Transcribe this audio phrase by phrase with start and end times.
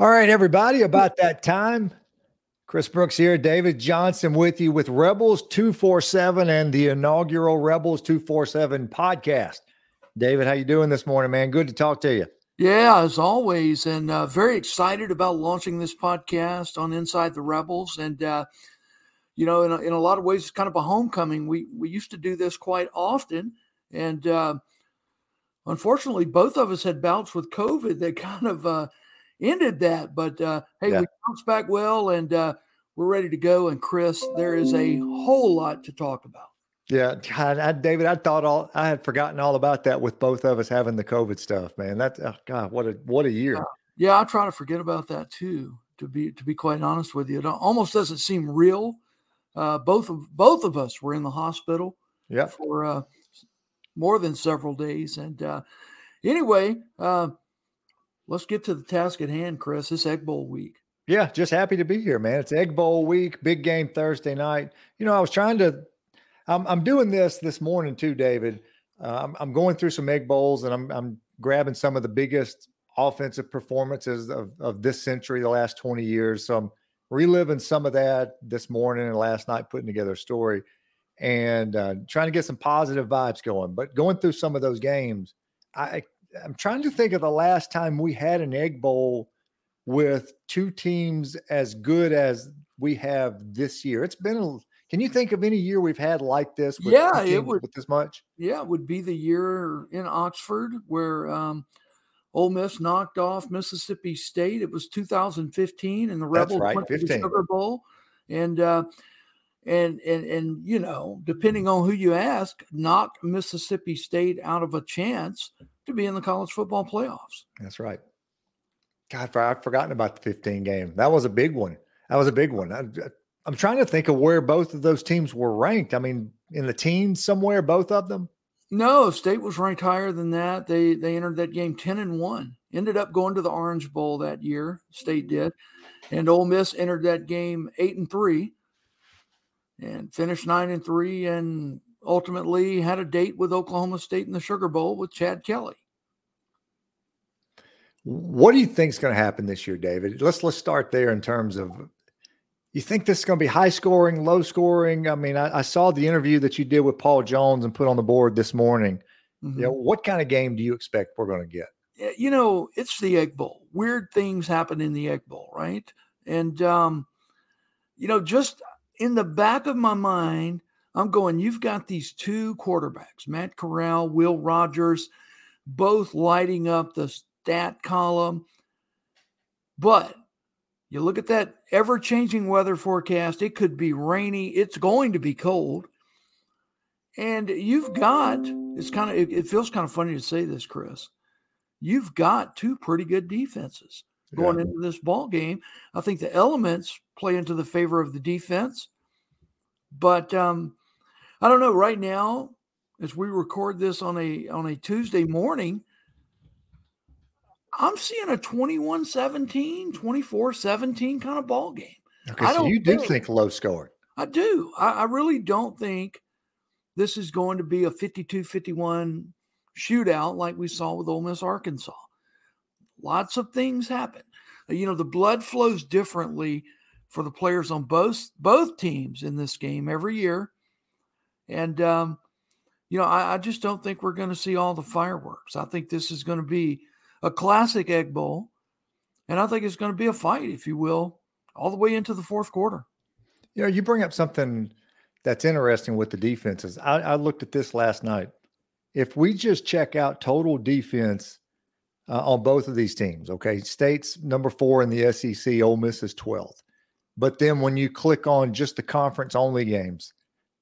[0.00, 1.92] All right, everybody, about that time.
[2.66, 8.88] Chris Brooks here, David Johnson with you with Rebels 247 and the inaugural Rebels 247
[8.88, 9.58] podcast.
[10.16, 11.50] David, how you doing this morning, man?
[11.50, 12.26] Good to talk to you.
[12.56, 17.98] Yeah, as always, and uh, very excited about launching this podcast on Inside the Rebels.
[17.98, 18.46] And uh,
[19.36, 21.46] you know, in a, in a lot of ways, it's kind of a homecoming.
[21.46, 23.52] We we used to do this quite often,
[23.92, 24.54] and uh,
[25.66, 28.86] unfortunately, both of us had bouts with COVID that kind of uh,
[29.40, 30.14] ended that.
[30.14, 31.00] But uh, hey, yeah.
[31.00, 32.54] we bounced back well, and uh,
[32.96, 33.68] we're ready to go.
[33.68, 36.48] And Chris, there is a whole lot to talk about.
[36.90, 40.44] Yeah, God, I, David, I thought all I had forgotten all about that with both
[40.44, 41.98] of us having the COVID stuff, man.
[41.98, 43.62] That's oh God, what a what a year.
[43.96, 45.78] yeah, I try to forget about that too.
[45.98, 48.96] To be to be quite honest with you, it almost doesn't seem real.
[49.54, 51.96] Uh, both of both of us were in the hospital.
[52.28, 52.46] Yeah.
[52.46, 53.02] For uh,
[53.96, 55.60] more than several days, and uh,
[56.24, 57.28] anyway, uh,
[58.30, 59.92] let's get to the task at hand, Chris.
[59.92, 60.76] It's Egg Bowl week.
[61.06, 62.38] Yeah, just happy to be here, man.
[62.40, 64.70] It's Egg Bowl week, big game Thursday night.
[64.98, 65.82] You know, I was trying to,
[66.46, 68.60] I'm, I'm doing this this morning too, David.
[69.02, 72.08] Uh, I'm, I'm going through some Egg Bowls and I'm, I'm grabbing some of the
[72.08, 76.46] biggest offensive performances of, of this century, the last 20 years.
[76.46, 76.70] So I'm
[77.10, 80.62] reliving some of that this morning and last night, putting together a story
[81.18, 83.74] and uh, trying to get some positive vibes going.
[83.74, 85.34] But going through some of those games,
[85.74, 86.04] I
[86.44, 89.30] I'm trying to think of the last time we had an egg bowl
[89.86, 94.04] with two teams as good as we have this year.
[94.04, 94.58] It's been a
[94.90, 96.76] can you think of any year we've had like this?
[96.80, 98.24] yeah, it would with this much.
[98.36, 101.64] Yeah, it would be the year in Oxford where um,
[102.34, 104.62] Ole Miss knocked off Mississippi State.
[104.62, 107.06] It was 2015, and the Rebels right, went 15.
[107.06, 107.82] to the Sugar Bowl.
[108.28, 108.84] And uh,
[109.64, 114.74] and and and you know, depending on who you ask, knocked Mississippi State out of
[114.74, 115.52] a chance
[115.86, 117.44] to be in the college football playoffs.
[117.60, 118.00] That's right.
[119.10, 120.92] God, I've forgotten about the 15 game.
[120.96, 121.76] That was a big one.
[122.08, 122.72] That was a big one.
[122.72, 122.84] I,
[123.46, 125.94] I'm trying to think of where both of those teams were ranked.
[125.94, 128.28] I mean, in the teens somewhere, both of them.
[128.70, 130.68] No, State was ranked higher than that.
[130.68, 132.56] They they entered that game 10 and 1.
[132.72, 134.80] Ended up going to the Orange Bowl that year.
[134.92, 135.52] State did.
[136.12, 138.52] And Ole Miss entered that game 8 and 3
[139.80, 144.40] and finished 9 and 3 and ultimately had a date with Oklahoma State in the
[144.40, 145.74] Sugar Bowl with Chad Kelly.
[148.04, 150.22] What do you think is going to happen this year, David?
[150.22, 151.70] Let's let's start there in terms of
[152.72, 155.08] you think this is going to be high scoring, low scoring?
[155.08, 157.88] I mean, I, I saw the interview that you did with Paul Jones and put
[157.88, 159.02] on the board this morning.
[159.42, 159.58] Mm-hmm.
[159.58, 161.66] You know, what kind of game do you expect we're going to get?
[162.16, 163.66] You know, it's the Egg Bowl.
[163.72, 165.92] Weird things happen in the Egg Bowl, right?
[166.26, 167.06] And um,
[167.98, 168.62] you know, just
[168.98, 170.62] in the back of my mind,
[170.94, 175.08] I'm going, you've got these two quarterbacks, Matt Corral, Will Rogers,
[175.66, 178.44] both lighting up the stat column.
[179.78, 180.14] But
[180.90, 185.20] you look at that ever changing weather forecast, it could be rainy, it's going to
[185.20, 185.86] be cold.
[187.16, 188.40] And you've got,
[188.76, 191.08] it's kind of, it, it feels kind of funny to say this, Chris.
[191.80, 194.64] You've got two pretty good defenses going yeah.
[194.64, 195.60] into this ball game.
[195.94, 198.88] I think the elements play into the favor of the defense.
[199.96, 200.76] But um,
[201.40, 201.72] I don't know.
[201.72, 202.50] Right now,
[203.00, 205.82] as we record this on a on a Tuesday morning,
[207.78, 211.88] I'm seeing a 21-17, 24-17 kind of ball game.
[212.30, 213.90] Okay, so you do think, think low scoring.
[214.16, 214.72] I do.
[214.78, 216.20] I, I really don't think
[216.96, 219.24] this is going to be a 52-51
[219.78, 221.92] shootout like we saw with Ole Miss Arkansas.
[223.02, 224.22] Lots of things happen.
[224.68, 226.64] You know, the blood flows differently
[227.08, 230.50] for the players on both both teams in this game every year.
[231.50, 232.18] And um,
[232.88, 235.56] you know, I, I just don't think we're going to see all the fireworks.
[235.56, 236.80] I think this is going to be
[237.22, 238.50] a classic Egg Bowl,
[239.28, 241.20] and I think it's going to be a fight, if you will,
[241.54, 242.84] all the way into the fourth quarter.
[243.54, 244.72] You know, you bring up something
[245.22, 246.78] that's interesting with the defenses.
[246.78, 248.28] I, I looked at this last night.
[248.94, 251.38] If we just check out total defense
[252.08, 256.02] uh, on both of these teams, okay, State's number four in the SEC, Ole Miss
[256.02, 256.62] is 12th.
[257.16, 260.12] But then when you click on just the conference only games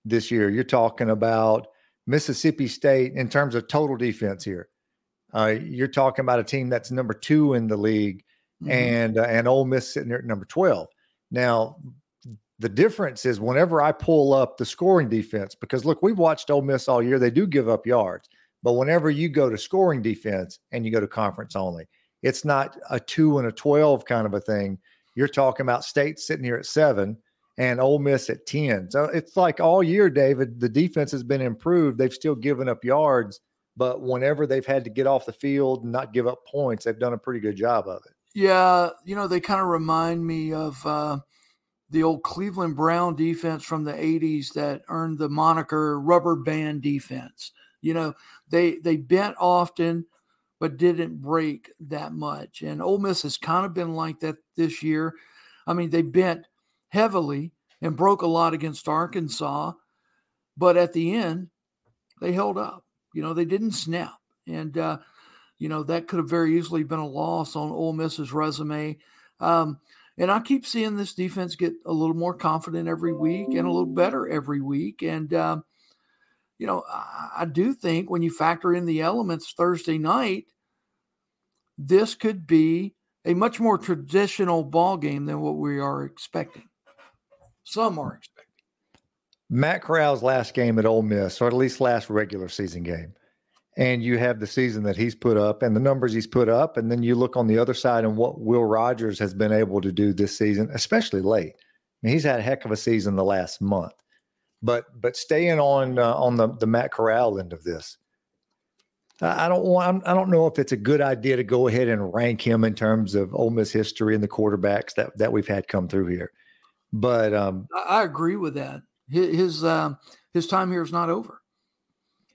[0.04, 1.68] this year, you're talking about
[2.06, 4.68] Mississippi State in terms of total defense here.
[5.34, 8.24] Uh, you're talking about a team that's number two in the league,
[8.62, 8.70] mm-hmm.
[8.70, 10.88] and uh, and Ole Miss sitting there at number twelve.
[11.30, 11.76] Now,
[12.58, 16.62] the difference is whenever I pull up the scoring defense, because look, we've watched Ole
[16.62, 18.30] Miss all year; they do give up yards,
[18.62, 21.86] but whenever you go to scoring defense and you go to conference only,
[22.22, 24.78] it's not a two and a twelve kind of a thing.
[25.14, 27.18] You're talking about State sitting here at seven
[27.58, 28.92] and Ole Miss at 10.
[28.92, 31.98] So it's like all year, David, the defense has been improved.
[31.98, 33.40] They've still given up yards,
[33.76, 36.98] but whenever they've had to get off the field and not give up points, they've
[36.98, 38.12] done a pretty good job of it.
[38.34, 41.18] Yeah, you know, they kind of remind me of uh,
[41.90, 47.52] the old Cleveland Brown defense from the 80s that earned the moniker rubber band defense.
[47.80, 48.14] You know,
[48.48, 50.06] they they bent often
[50.60, 52.62] but didn't break that much.
[52.62, 55.14] And Ole Miss has kind of been like that this year.
[55.66, 56.46] I mean, they bent
[56.88, 59.72] heavily and broke a lot against Arkansas,
[60.56, 61.48] but at the end,
[62.20, 62.84] they held up.
[63.14, 64.14] You know, they didn't snap.
[64.46, 64.98] And, uh,
[65.58, 68.98] you know, that could have very easily been a loss on Ole Miss's resume.
[69.40, 69.78] Um,
[70.16, 73.70] and I keep seeing this defense get a little more confident every week and a
[73.70, 75.02] little better every week.
[75.02, 75.64] And, um,
[76.58, 80.46] you know, I, I do think when you factor in the elements Thursday night,
[81.76, 82.94] this could be
[83.24, 86.67] a much more traditional ball game than what we are expecting.
[87.68, 88.54] Some are expecting.
[89.50, 93.12] Matt Corral's last game at Ole Miss, or at least last regular season game,
[93.76, 96.78] and you have the season that he's put up and the numbers he's put up,
[96.78, 99.82] and then you look on the other side and what Will Rogers has been able
[99.82, 101.52] to do this season, especially late.
[101.58, 103.92] I mean, he's had a heck of a season the last month.
[104.62, 107.98] But but staying on uh, on the the Matt Corral end of this,
[109.20, 110.08] I don't want.
[110.08, 112.74] I don't know if it's a good idea to go ahead and rank him in
[112.74, 116.32] terms of Ole Miss history and the quarterbacks that that we've had come through here.
[116.92, 118.82] But um, I agree with that.
[119.08, 119.94] His his, uh,
[120.32, 121.42] his time here is not over.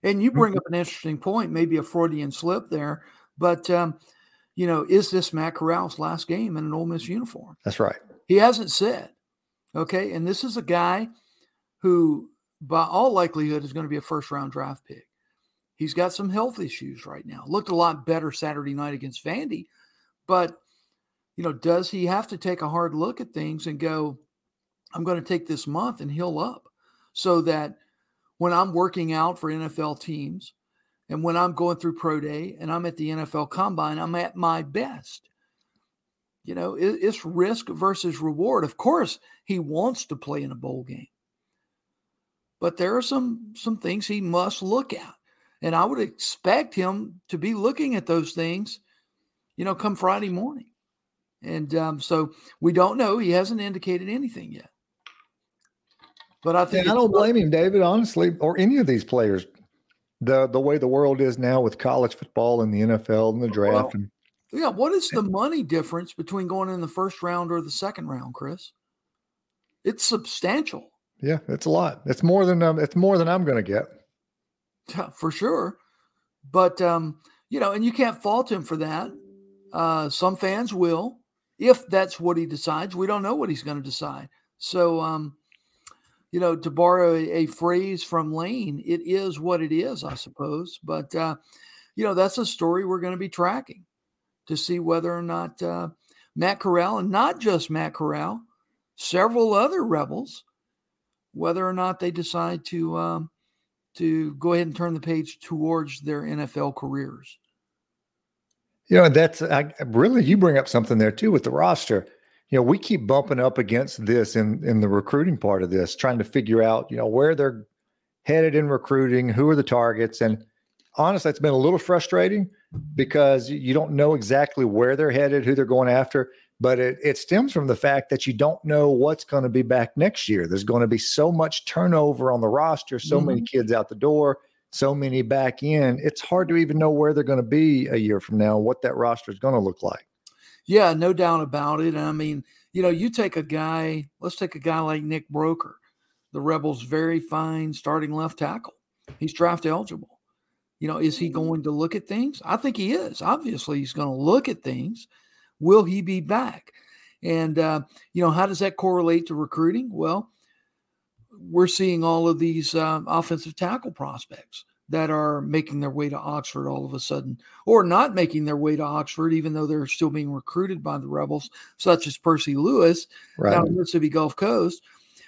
[0.03, 0.59] And you bring mm-hmm.
[0.59, 3.03] up an interesting point, maybe a Freudian slip there,
[3.37, 3.97] but um,
[4.55, 7.57] you know, is this Matt Corral's last game in an Ole Miss uniform?
[7.63, 7.95] That's right.
[8.27, 9.09] He hasn't said.
[9.75, 11.07] Okay, and this is a guy
[11.79, 12.29] who,
[12.61, 15.07] by all likelihood, is going to be a first round draft pick.
[15.75, 17.43] He's got some health issues right now.
[17.47, 19.65] Looked a lot better Saturday night against Vandy,
[20.27, 20.59] but
[21.35, 24.19] you know, does he have to take a hard look at things and go,
[24.93, 26.67] I'm going to take this month and heal up
[27.13, 27.77] so that
[28.37, 30.53] when I'm working out for NFL teams
[31.09, 34.35] and when I'm going through pro day and I'm at the NFL combine, I'm at
[34.35, 35.29] my best.
[36.43, 38.65] You know, it's risk versus reward.
[38.65, 41.07] Of course, he wants to play in a bowl game.
[42.59, 45.13] But there are some some things he must look at.
[45.61, 48.81] And i would expect him to be looking at those things
[49.55, 50.67] you know come friday morning.
[51.41, 53.17] And um, so we don't know.
[53.17, 54.69] He hasn't indicated anything yet
[56.43, 59.45] but i think i don't blame him david honestly or any of these players
[60.21, 63.47] the the way the world is now with college football and the nfl and the
[63.47, 64.09] draft well, and,
[64.51, 68.07] yeah what is the money difference between going in the first round or the second
[68.07, 68.71] round chris
[69.83, 70.89] it's substantial
[71.23, 72.01] yeah, it's a lot.
[72.05, 73.85] It's more than um, it's more than I'm going to get.
[74.89, 75.77] Yeah, for sure.
[76.51, 79.09] But um, you know, and you can't fault him for that.
[79.71, 81.19] Uh, some fans will,
[81.57, 82.93] if that's what he decides.
[82.93, 84.27] We don't know what he's going to decide.
[84.57, 85.37] So, um,
[86.33, 90.15] you know, to borrow a, a, phrase from Lane, it is what it is, I
[90.15, 90.79] suppose.
[90.83, 91.35] But uh,
[91.95, 93.85] you know, that's a story we're going to be tracking
[94.47, 95.89] to see whether or not uh,
[96.35, 98.41] Matt Corral, and not just Matt Corral,
[98.95, 100.43] several other rebels
[101.35, 103.29] whether or not they decide to um,
[103.95, 107.37] to go ahead and turn the page towards their NFL careers.
[108.87, 112.07] You know, that's I, really you bring up something there too with the roster.
[112.53, 115.95] You know, we keep bumping up against this in in the recruiting part of this,
[115.95, 117.65] trying to figure out you know where they're
[118.25, 120.37] headed in recruiting, who are the targets, and
[120.93, 122.47] honestly, it's been a little frustrating
[122.93, 126.29] because you don't know exactly where they're headed, who they're going after
[126.59, 129.63] but it, it stems from the fact that you don't know what's going to be
[129.63, 130.47] back next year.
[130.47, 133.27] There's going to be so much turnover on the roster, so mm-hmm.
[133.27, 134.37] many kids out the door,
[134.71, 135.99] so many back in.
[136.01, 138.81] It's hard to even know where they're going to be a year from now, what
[138.83, 140.07] that roster is going to look like.
[140.65, 141.95] Yeah, no doubt about it.
[141.95, 145.73] I mean, you know, you take a guy, let's take a guy like Nick Broeker,
[146.31, 148.73] the Rebels' very fine starting left tackle.
[149.19, 150.19] He's draft eligible.
[150.79, 151.33] You know, is he mm-hmm.
[151.33, 152.41] going to look at things?
[152.45, 153.21] I think he is.
[153.21, 155.07] Obviously, he's going to look at things
[155.63, 156.73] Will he be back?
[157.23, 159.89] And, uh, you know, how does that correlate to recruiting?
[159.91, 160.29] Well,
[161.31, 166.17] we're seeing all of these uh, offensive tackle prospects that are making their way to
[166.17, 169.87] Oxford all of a sudden, or not making their way to Oxford, even though they're
[169.87, 173.51] still being recruited by the Rebels, such as Percy Lewis right.
[173.51, 174.81] down in Mississippi Gulf Coast.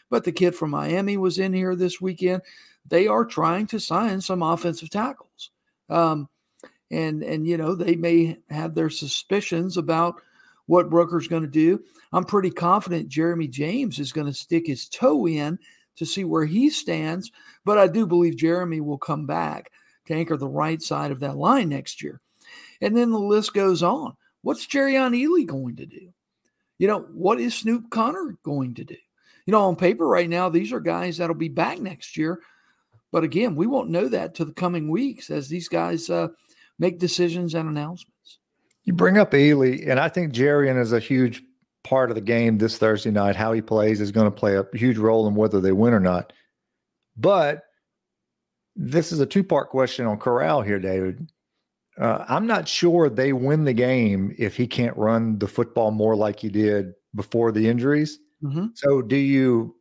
[0.09, 2.41] But the kid from Miami was in here this weekend.
[2.87, 5.51] They are trying to sign some offensive tackles.
[5.89, 6.29] Um,
[6.91, 10.21] and and you know they may have their suspicions about
[10.67, 11.83] what Broeker's going to do.
[12.11, 15.59] I'm pretty confident Jeremy James is going to stick his toe in
[15.97, 17.31] to see where he stands,
[17.63, 19.71] but I do believe Jeremy will come back
[20.05, 22.21] to anchor the right side of that line next year.
[22.81, 24.13] And then the list goes on.
[24.41, 26.13] What's Jerrion Ealy going to do?
[26.77, 28.97] You know, what is Snoop Conner going to do?
[29.45, 32.41] You know, on paper right now, these are guys that'll be back next year.
[33.11, 36.27] But again, we won't know that to the coming weeks as these guys uh,
[36.77, 38.39] make decisions and announcements.
[38.83, 41.41] You bring up Ealy, and I think Jerrion is a huge
[41.85, 43.35] part of the game this Thursday night.
[43.35, 45.99] How he plays is going to play a huge role in whether they win or
[45.99, 46.33] not.
[47.15, 47.61] But
[48.75, 51.29] this is a two part question on Corral here, David.
[51.97, 56.15] Uh, I'm not sure they win the game if he can't run the football more
[56.15, 58.19] like he did before the injuries.
[58.43, 58.65] Mm-hmm.
[58.73, 59.75] So, do you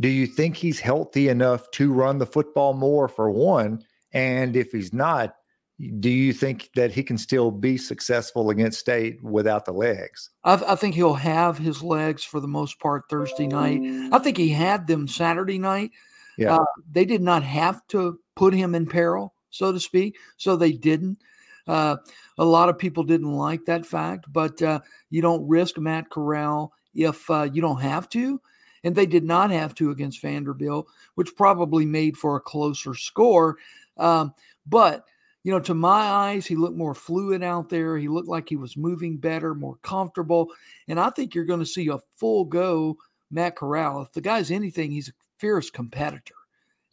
[0.00, 3.84] do you think he's healthy enough to run the football more for one?
[4.12, 5.34] And if he's not,
[6.00, 10.30] do you think that he can still be successful against State without the legs?
[10.44, 13.80] I, I, think he'll have his legs for the most part Thursday night.
[14.12, 15.90] I think he had them Saturday night.
[16.38, 16.56] Yeah.
[16.56, 20.72] Uh, they did not have to put him in peril, so to speak, so they
[20.72, 21.18] didn't.
[21.66, 21.96] Uh,
[22.38, 26.72] a lot of people didn't like that fact, but uh, you don't risk Matt Corral
[26.94, 28.40] if uh, you don't have to.
[28.84, 33.56] And they did not have to against Vanderbilt, which probably made for a closer score.
[33.96, 34.34] Um,
[34.66, 35.04] but
[35.44, 37.98] you know, to my eyes, he looked more fluid out there.
[37.98, 40.48] He looked like he was moving better, more comfortable.
[40.88, 42.96] And I think you're going to see a full go
[43.30, 44.02] Matt Corral.
[44.02, 46.34] If the guy's anything, he's a fierce competitor.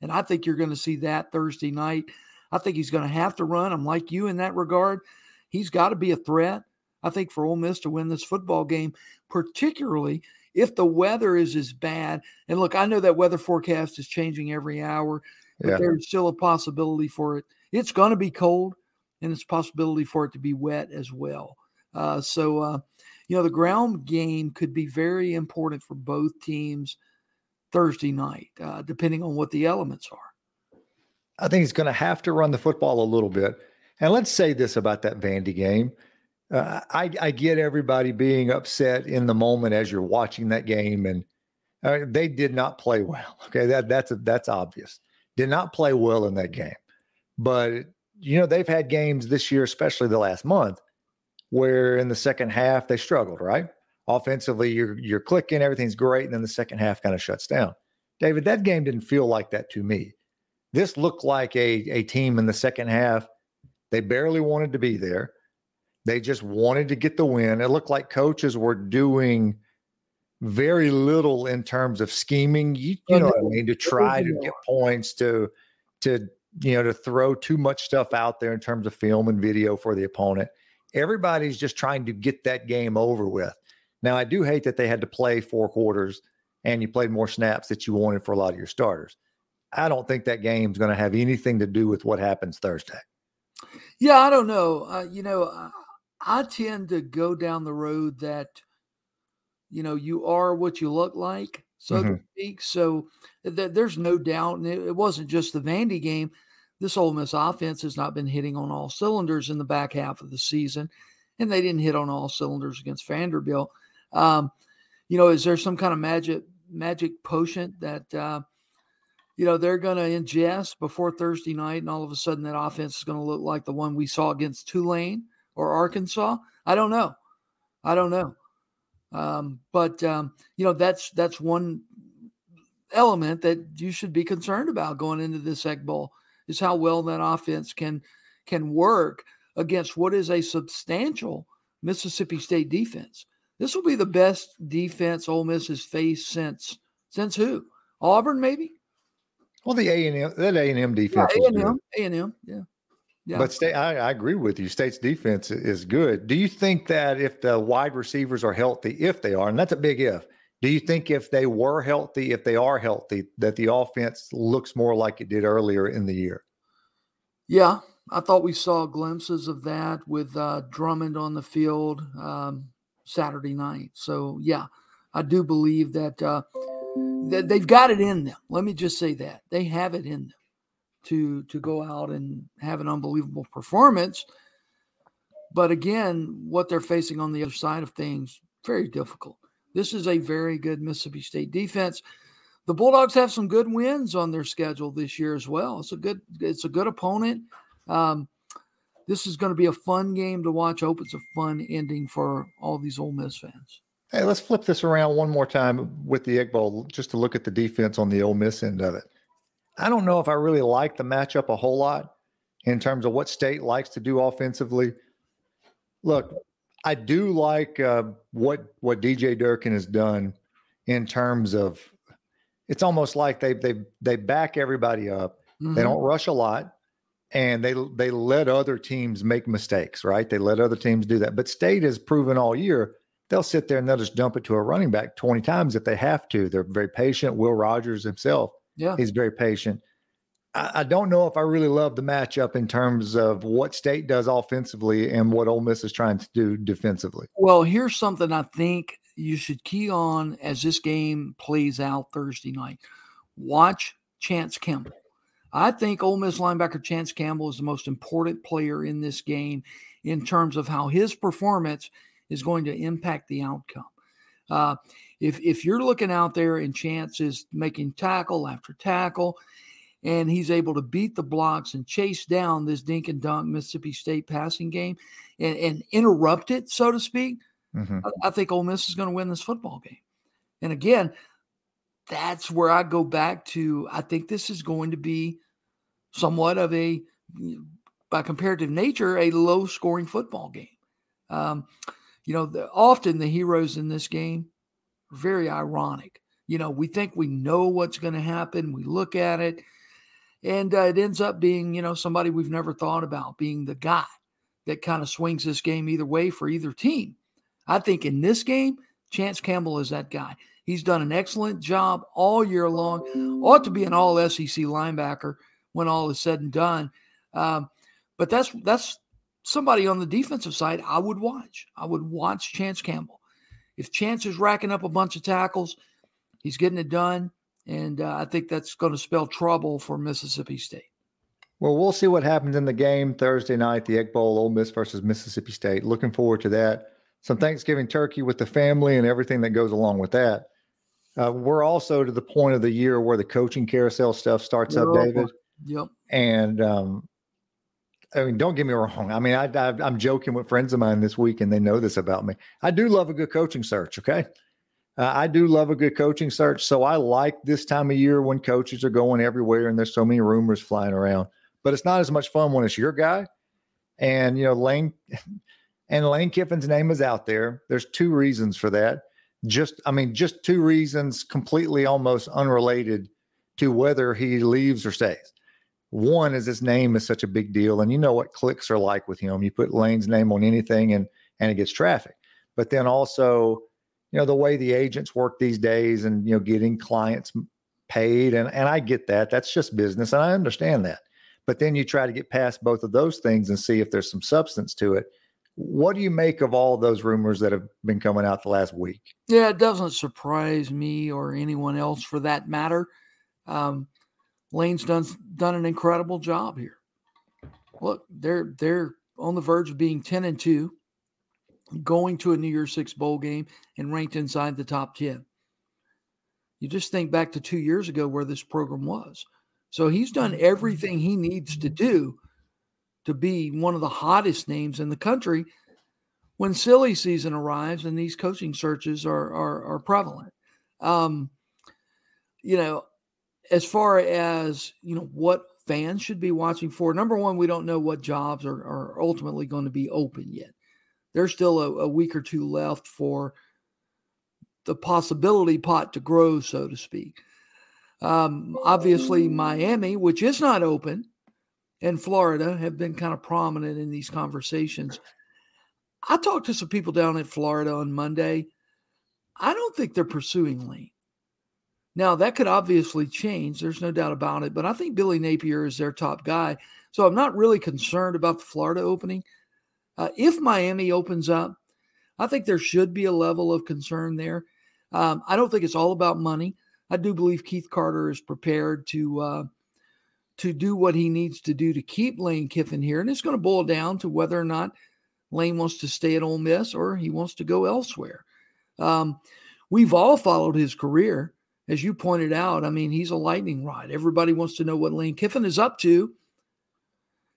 [0.02, 2.06] And I think you're going to see that Thursday night.
[2.52, 3.72] I think he's going to have to run.
[3.72, 5.02] I'm like you in that regard.
[5.50, 6.64] He's got to be a threat,
[7.04, 8.94] I think, for Ole Miss to win this football game,
[9.30, 10.24] particularly
[10.56, 12.22] if the weather is as bad.
[12.48, 15.22] And look, I know that weather forecast is changing every hour,
[15.60, 15.78] but yeah.
[15.78, 18.76] there's still a possibility for it it's going to be cold,
[19.22, 21.56] and it's possibility for it to be wet as well.
[21.94, 22.80] Uh, so, uh,
[23.28, 26.98] you know, the ground game could be very important for both teams
[27.72, 30.80] Thursday night, uh, depending on what the elements are.
[31.38, 33.56] I think he's going to have to run the football a little bit.
[34.00, 35.92] And let's say this about that Vandy game.
[36.52, 41.06] Uh, I, I, get everybody being upset in the moment as you're watching that game,
[41.06, 41.24] and
[41.84, 43.38] uh, they did not play well.
[43.48, 45.00] Okay, that that's a, that's obvious.
[45.40, 46.76] Did not play well in that game.
[47.38, 47.86] But
[48.20, 50.82] you know, they've had games this year, especially the last month,
[51.50, 53.70] where in the second half they struggled, right?
[54.10, 57.74] Offensively, you're you're clicking, everything's great, and then the second half kind of shuts down.
[58.20, 60.12] David, that game didn't feel like that to me.
[60.74, 63.26] This looked like a, a team in the second half.
[63.92, 65.32] They barely wanted to be there.
[66.04, 67.62] They just wanted to get the win.
[67.62, 69.58] It looked like coaches were doing
[70.42, 72.76] very little in terms of scheming.
[72.76, 73.68] You, you know what I mean?
[73.68, 75.50] To try to get points, to
[76.02, 76.30] to
[76.62, 79.78] you know, to throw too much stuff out there in terms of film and video
[79.78, 80.50] for the opponent.
[80.94, 83.54] Everybody's just trying to get that game over with.
[84.02, 86.22] Now, I do hate that they had to play four quarters
[86.64, 89.18] and you played more snaps that you wanted for a lot of your starters.
[89.72, 92.98] I don't think that game's going to have anything to do with what happens Thursday.
[94.00, 94.88] Yeah, I don't know.
[94.90, 95.70] Uh, you know, I,
[96.22, 98.48] I tend to go down the road that,
[99.70, 102.16] you know, you are what you look like so mm-hmm.
[102.16, 102.62] to speak.
[102.62, 103.08] So
[103.44, 106.32] th- there's no doubt, and it, it, wasn't just the Vandy game.
[106.80, 110.22] This Ole Miss offense has not been hitting on all cylinders in the back half
[110.22, 110.90] of the season,
[111.40, 113.72] and they didn't hit on all cylinders against Vanderbilt.
[114.14, 114.52] Um,
[115.08, 118.42] you know, is there some kind of magic magic potion that uh,
[119.36, 122.58] you know they're going to ingest before Thursday night, and all of a sudden that
[122.58, 125.24] offense is going to look like the one we saw against Tulane
[125.56, 126.38] or Arkansas?
[126.66, 127.14] I don't know.
[127.84, 128.36] I don't know.
[129.12, 131.82] Um, but um, you know that's that's one
[132.92, 136.12] element that you should be concerned about going into this Egg Bowl
[136.48, 138.02] is how well that offense can
[138.46, 139.24] can work
[139.56, 141.48] against what is a substantial
[141.82, 143.26] Mississippi State defense.
[143.60, 146.78] This will be the best defense Ole Miss has faced since
[147.10, 147.66] since who?
[148.02, 148.74] Auburn, maybe.
[149.66, 151.32] Well, the A and M that A and M defense.
[151.36, 152.62] A and M, A and M, yeah.
[153.30, 153.38] Yeah.
[153.38, 154.68] But state, I, I, agree with you.
[154.68, 156.26] State's defense is good.
[156.26, 159.72] Do you think that if the wide receivers are healthy, if they are, and that's
[159.72, 160.26] a big if,
[160.64, 164.76] do you think if they were healthy, if they are healthy, that the offense looks
[164.76, 166.44] more like it did earlier in the year?
[167.48, 167.82] Yeah,
[168.12, 172.70] I thought we saw glimpses of that with uh, Drummond on the field um,
[173.06, 173.92] Saturday night.
[173.94, 174.66] So yeah,
[175.14, 176.42] I do believe that, uh,
[177.30, 178.38] that they've got it in them.
[178.50, 180.34] Let me just say that they have it in them
[181.06, 184.26] to to go out and have an unbelievable performance.
[185.54, 189.38] But again, what they're facing on the other side of things, very difficult.
[189.74, 192.02] This is a very good Mississippi State defense.
[192.66, 195.80] The Bulldogs have some good wins on their schedule this year as well.
[195.80, 197.44] It's a good it's a good opponent.
[197.88, 198.28] Um,
[199.08, 200.84] this is going to be a fun game to watch.
[200.84, 203.82] I hope it's a fun ending for all these Ole Miss fans.
[204.12, 207.36] Hey, let's flip this around one more time with the Egg Bowl, just to look
[207.36, 209.06] at the defense on the Ole Miss end of it.
[209.80, 212.14] I don't know if I really like the matchup a whole lot
[212.66, 214.94] in terms of what state likes to do offensively.
[216.04, 216.34] Look,
[216.86, 220.34] I do like uh, what what DJ Durkin has done
[220.88, 221.80] in terms of
[222.68, 225.40] it's almost like they they they back everybody up.
[225.62, 225.76] Mm-hmm.
[225.76, 226.74] They don't rush a lot.
[227.32, 230.30] and they they let other teams make mistakes, right?
[230.30, 231.36] They let other teams do that.
[231.36, 232.96] But State has proven all year
[233.30, 235.84] they'll sit there and they'll just dump it to a running back 20 times if
[235.84, 236.50] they have to.
[236.50, 237.36] They're very patient.
[237.36, 239.82] Will Rogers himself, yeah, he's very patient.
[240.54, 244.08] I, I don't know if I really love the matchup in terms of what State
[244.08, 247.28] does offensively and what Ole Miss is trying to do defensively.
[247.36, 252.52] Well, here's something I think you should key on as this game plays out Thursday
[252.52, 252.80] night.
[253.38, 254.94] Watch Chance Campbell.
[255.52, 259.64] I think Ole Miss linebacker Chance Campbell is the most important player in this game
[260.04, 261.90] in terms of how his performance
[262.30, 263.86] is going to impact the outcome.
[264.50, 264.76] Uh,
[265.20, 269.38] if if you're looking out there and Chance is making tackle after tackle,
[270.04, 273.92] and he's able to beat the blocks and chase down this dink and dunk Mississippi
[273.92, 274.98] State passing game
[275.40, 277.40] and, and interrupt it, so to speak,
[277.76, 278.00] mm-hmm.
[278.04, 279.98] I, I think Ole Miss is going to win this football game.
[280.62, 281.14] And again,
[282.10, 283.88] that's where I go back to.
[283.92, 285.40] I think this is going to be
[286.12, 287.02] somewhat of a,
[288.10, 290.68] by comparative nature, a low scoring football game.
[291.30, 291.68] Um,
[292.30, 294.46] you know, the, often the heroes in this game
[295.12, 296.22] are very ironic.
[296.46, 298.72] You know, we think we know what's going to happen.
[298.72, 299.64] We look at it,
[300.44, 303.74] and uh, it ends up being, you know, somebody we've never thought about being the
[303.74, 304.06] guy
[304.68, 307.16] that kind of swings this game either way for either team.
[307.66, 308.78] I think in this game,
[309.10, 310.36] Chance Campbell is that guy.
[310.66, 313.42] He's done an excellent job all year long.
[313.44, 315.34] Ought to be an all SEC linebacker
[315.74, 316.92] when all is said and done.
[317.34, 317.72] Um,
[318.20, 319.00] but that's that's
[319.50, 321.68] somebody on the defensive side I would watch.
[321.76, 323.20] I would watch Chance Campbell.
[323.78, 325.76] If Chance is racking up a bunch of tackles,
[326.44, 327.32] he's getting it done.
[327.66, 330.84] And uh, I think that's going to spell trouble for Mississippi State.
[331.60, 334.72] Well, we'll see what happens in the game Thursday night, the Egg Bowl, Ole Miss
[334.72, 335.84] versus Mississippi State.
[335.84, 336.94] Looking forward to that.
[337.22, 340.46] Some Thanksgiving turkey with the family and everything that goes along with that.
[341.18, 344.78] Uh, we're also to the point of the year where the coaching carousel stuff starts
[344.78, 345.28] up, David.
[345.66, 345.88] Yep.
[346.10, 347.10] And um,
[348.16, 349.12] I mean, don't get me wrong.
[349.12, 351.80] I mean, I, I, am joking with friends of mine this week, and they know
[351.80, 352.36] this about me.
[352.62, 354.00] I do love a good coaching search.
[354.00, 354.26] Okay,
[354.98, 356.66] uh, I do love a good coaching search.
[356.66, 360.06] So I like this time of year when coaches are going everywhere and there's so
[360.06, 361.28] many rumors flying around.
[361.64, 363.28] But it's not as much fun when it's your guy.
[364.00, 364.94] And you know, Lane
[365.90, 367.62] and Lane Kiffin's name is out there.
[367.70, 369.02] There's two reasons for that
[369.46, 373.10] just I mean, just two reasons completely almost unrelated
[373.58, 375.34] to whether he leaves or stays.
[375.92, 378.78] One is his name is such a big deal, and you know what clicks are
[378.78, 379.42] like with him.
[379.42, 381.08] You put Lane's name on anything and
[381.40, 382.16] and it gets traffic.
[382.56, 383.62] But then also,
[384.12, 387.34] you know, the way the agents work these days and you know, getting clients
[387.88, 389.30] paid and and I get that.
[389.30, 391.00] That's just business and I understand that.
[391.48, 394.12] But then you try to get past both of those things and see if there's
[394.12, 395.08] some substance to it
[395.60, 398.74] what do you make of all those rumors that have been coming out the last
[398.74, 399.02] week?
[399.28, 402.88] Yeah, it doesn't surprise me or anyone else for that matter.
[403.46, 403.88] Um,
[404.52, 406.78] Lane's done done an incredible job here.
[407.82, 410.74] Look, they're they're on the verge of being ten and two,
[411.84, 415.26] going to a New Year's Six bowl game and ranked inside the top ten.
[416.60, 419.26] You just think back to two years ago where this program was.
[419.72, 422.18] So he's done everything he needs to do
[423.06, 425.46] to be one of the hottest names in the country
[426.38, 430.34] when silly season arrives and these coaching searches are are, are prevalent.
[430.82, 431.30] Um,
[432.42, 432.84] you know,
[433.52, 436.94] as far as you know, what fans should be watching for.
[436.94, 440.52] Number one, we don't know what jobs are, are ultimately going to be open yet.
[441.14, 443.34] There's still a, a week or two left for
[444.66, 447.22] the possibility pot to grow, so to speak.
[448.02, 451.06] Um, obviously, Miami, which is not open,
[451.82, 455.00] and Florida have been kind of prominent in these conversations.
[456.08, 458.48] I talked to some people down in Florida on Monday.
[459.40, 460.92] I don't think they're pursuing Lane.
[462.00, 463.60] Now, that could obviously change.
[463.60, 464.54] There's no doubt about it.
[464.54, 466.56] But I think Billy Napier is their top guy.
[466.92, 469.22] So I'm not really concerned about the Florida opening.
[469.98, 471.58] Uh, if Miami opens up,
[472.18, 474.46] I think there should be a level of concern there.
[474.94, 476.56] Um, I don't think it's all about money.
[476.90, 479.44] I do believe Keith Carter is prepared to uh,
[480.38, 483.02] to do what he needs to do to keep Lane Kiffin here.
[483.02, 484.72] And it's going to boil down to whether or not
[485.32, 488.24] Lane wants to stay at Ole Miss or he wants to go elsewhere.
[488.80, 489.20] Um,
[489.70, 491.34] we've all followed his career.
[491.70, 493.92] As you pointed out, I mean, he's a lightning rod.
[493.92, 496.12] Everybody wants to know what Lane Kiffin is up to.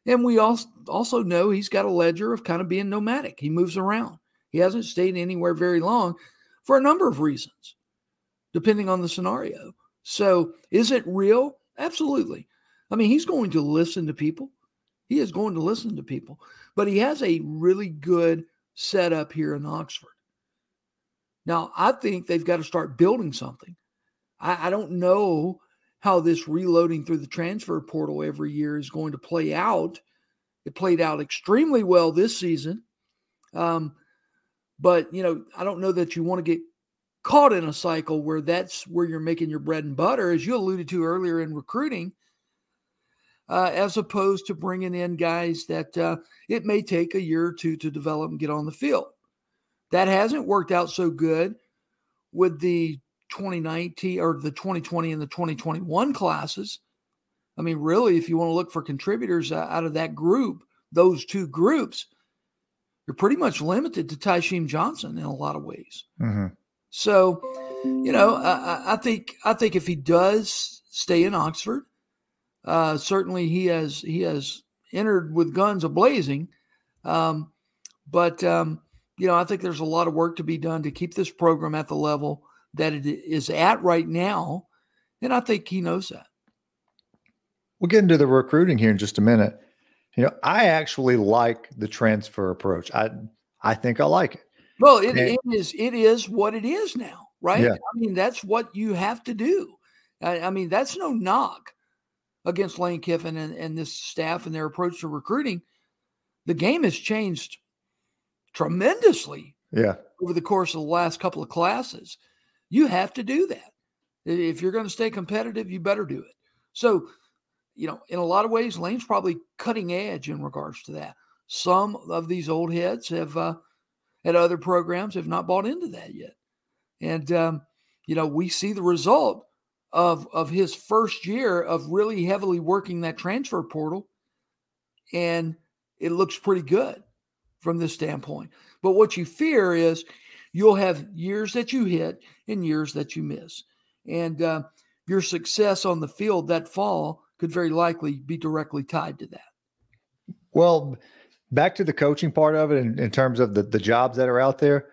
[0.07, 3.39] And we also know he's got a ledger of kind of being nomadic.
[3.39, 4.19] He moves around.
[4.49, 6.15] He hasn't stayed anywhere very long
[6.65, 7.77] for a number of reasons,
[8.53, 9.75] depending on the scenario.
[10.03, 11.59] So, is it real?
[11.79, 12.49] Absolutely.
[12.91, 14.51] I mean, he's going to listen to people.
[15.09, 16.41] He is going to listen to people,
[16.75, 20.09] but he has a really good setup here in Oxford.
[21.45, 23.77] Now, I think they've got to start building something.
[24.43, 25.61] I, I don't know
[26.01, 30.01] how this reloading through the transfer portal every year is going to play out.
[30.67, 32.83] It played out extremely well this season.
[33.55, 33.95] Um,
[34.81, 36.61] but, you know, I don't know that you want to get
[37.23, 40.57] caught in a cycle where that's where you're making your bread and butter, as you
[40.57, 42.13] alluded to earlier in recruiting,
[43.49, 46.17] uh, as opposed to bringing in guys that uh,
[46.49, 49.07] it may take a year or two to develop and get on the field.
[49.93, 51.55] That hasn't worked out so good
[52.33, 52.99] with the
[53.33, 56.79] 2019 or the 2020 and the 2021 classes.
[57.59, 61.25] I mean, really, if you want to look for contributors out of that group, those
[61.25, 62.07] two groups,
[63.07, 66.05] you're pretty much limited to Tysheem Johnson in a lot of ways.
[66.21, 66.47] Mm-hmm.
[66.91, 67.43] So,
[67.85, 71.85] you know, I, I, think I think if he does stay in Oxford,
[72.65, 76.49] uh, certainly he has he has entered with guns a blazing.
[77.05, 77.53] Um,
[78.09, 78.81] but um,
[79.19, 81.31] you know, I think there's a lot of work to be done to keep this
[81.31, 84.67] program at the level that it is at right now.
[85.21, 86.27] And I think he knows that.
[87.81, 89.59] We'll get into the recruiting here in just a minute.
[90.17, 92.93] You know, I actually like the transfer approach.
[92.95, 93.11] I
[93.63, 94.43] I think I like it.
[94.81, 97.63] Well, it, it is it is what it is now, right?
[97.63, 97.75] Yeah.
[97.75, 99.77] I mean, that's what you have to do.
[100.21, 101.73] I, I, mean, that's no knock
[102.45, 105.63] against Lane Kiffin and, and this staff and their approach to recruiting.
[106.47, 107.59] The game has changed
[108.53, 109.57] tremendously.
[109.73, 109.97] Yeah.
[110.23, 112.19] Over the course of the last couple of classes.
[112.73, 113.71] You have to do that.
[114.25, 116.35] If you're going to stay competitive, you better do it.
[116.73, 117.07] So,
[117.75, 121.15] you know, in a lot of ways, Lane's probably cutting edge in regards to that.
[121.49, 123.57] Some of these old heads have, uh,
[124.25, 126.33] at other programs, have not bought into that yet.
[127.03, 127.61] And, um,
[128.07, 129.45] you know, we see the result
[129.93, 134.09] of, of his first year of really heavily working that transfer portal.
[135.13, 135.57] And
[135.99, 137.03] it looks pretty good
[137.61, 138.51] from this standpoint.
[138.83, 140.07] But what you fear is
[140.53, 143.65] you'll have years that you hit and years that you miss.
[144.07, 144.63] And uh,
[145.07, 149.41] your success on the field that fall could very likely be directly tied to that.
[150.53, 150.97] Well,
[151.51, 154.29] back to the coaching part of it in, in terms of the, the jobs that
[154.29, 154.89] are out there.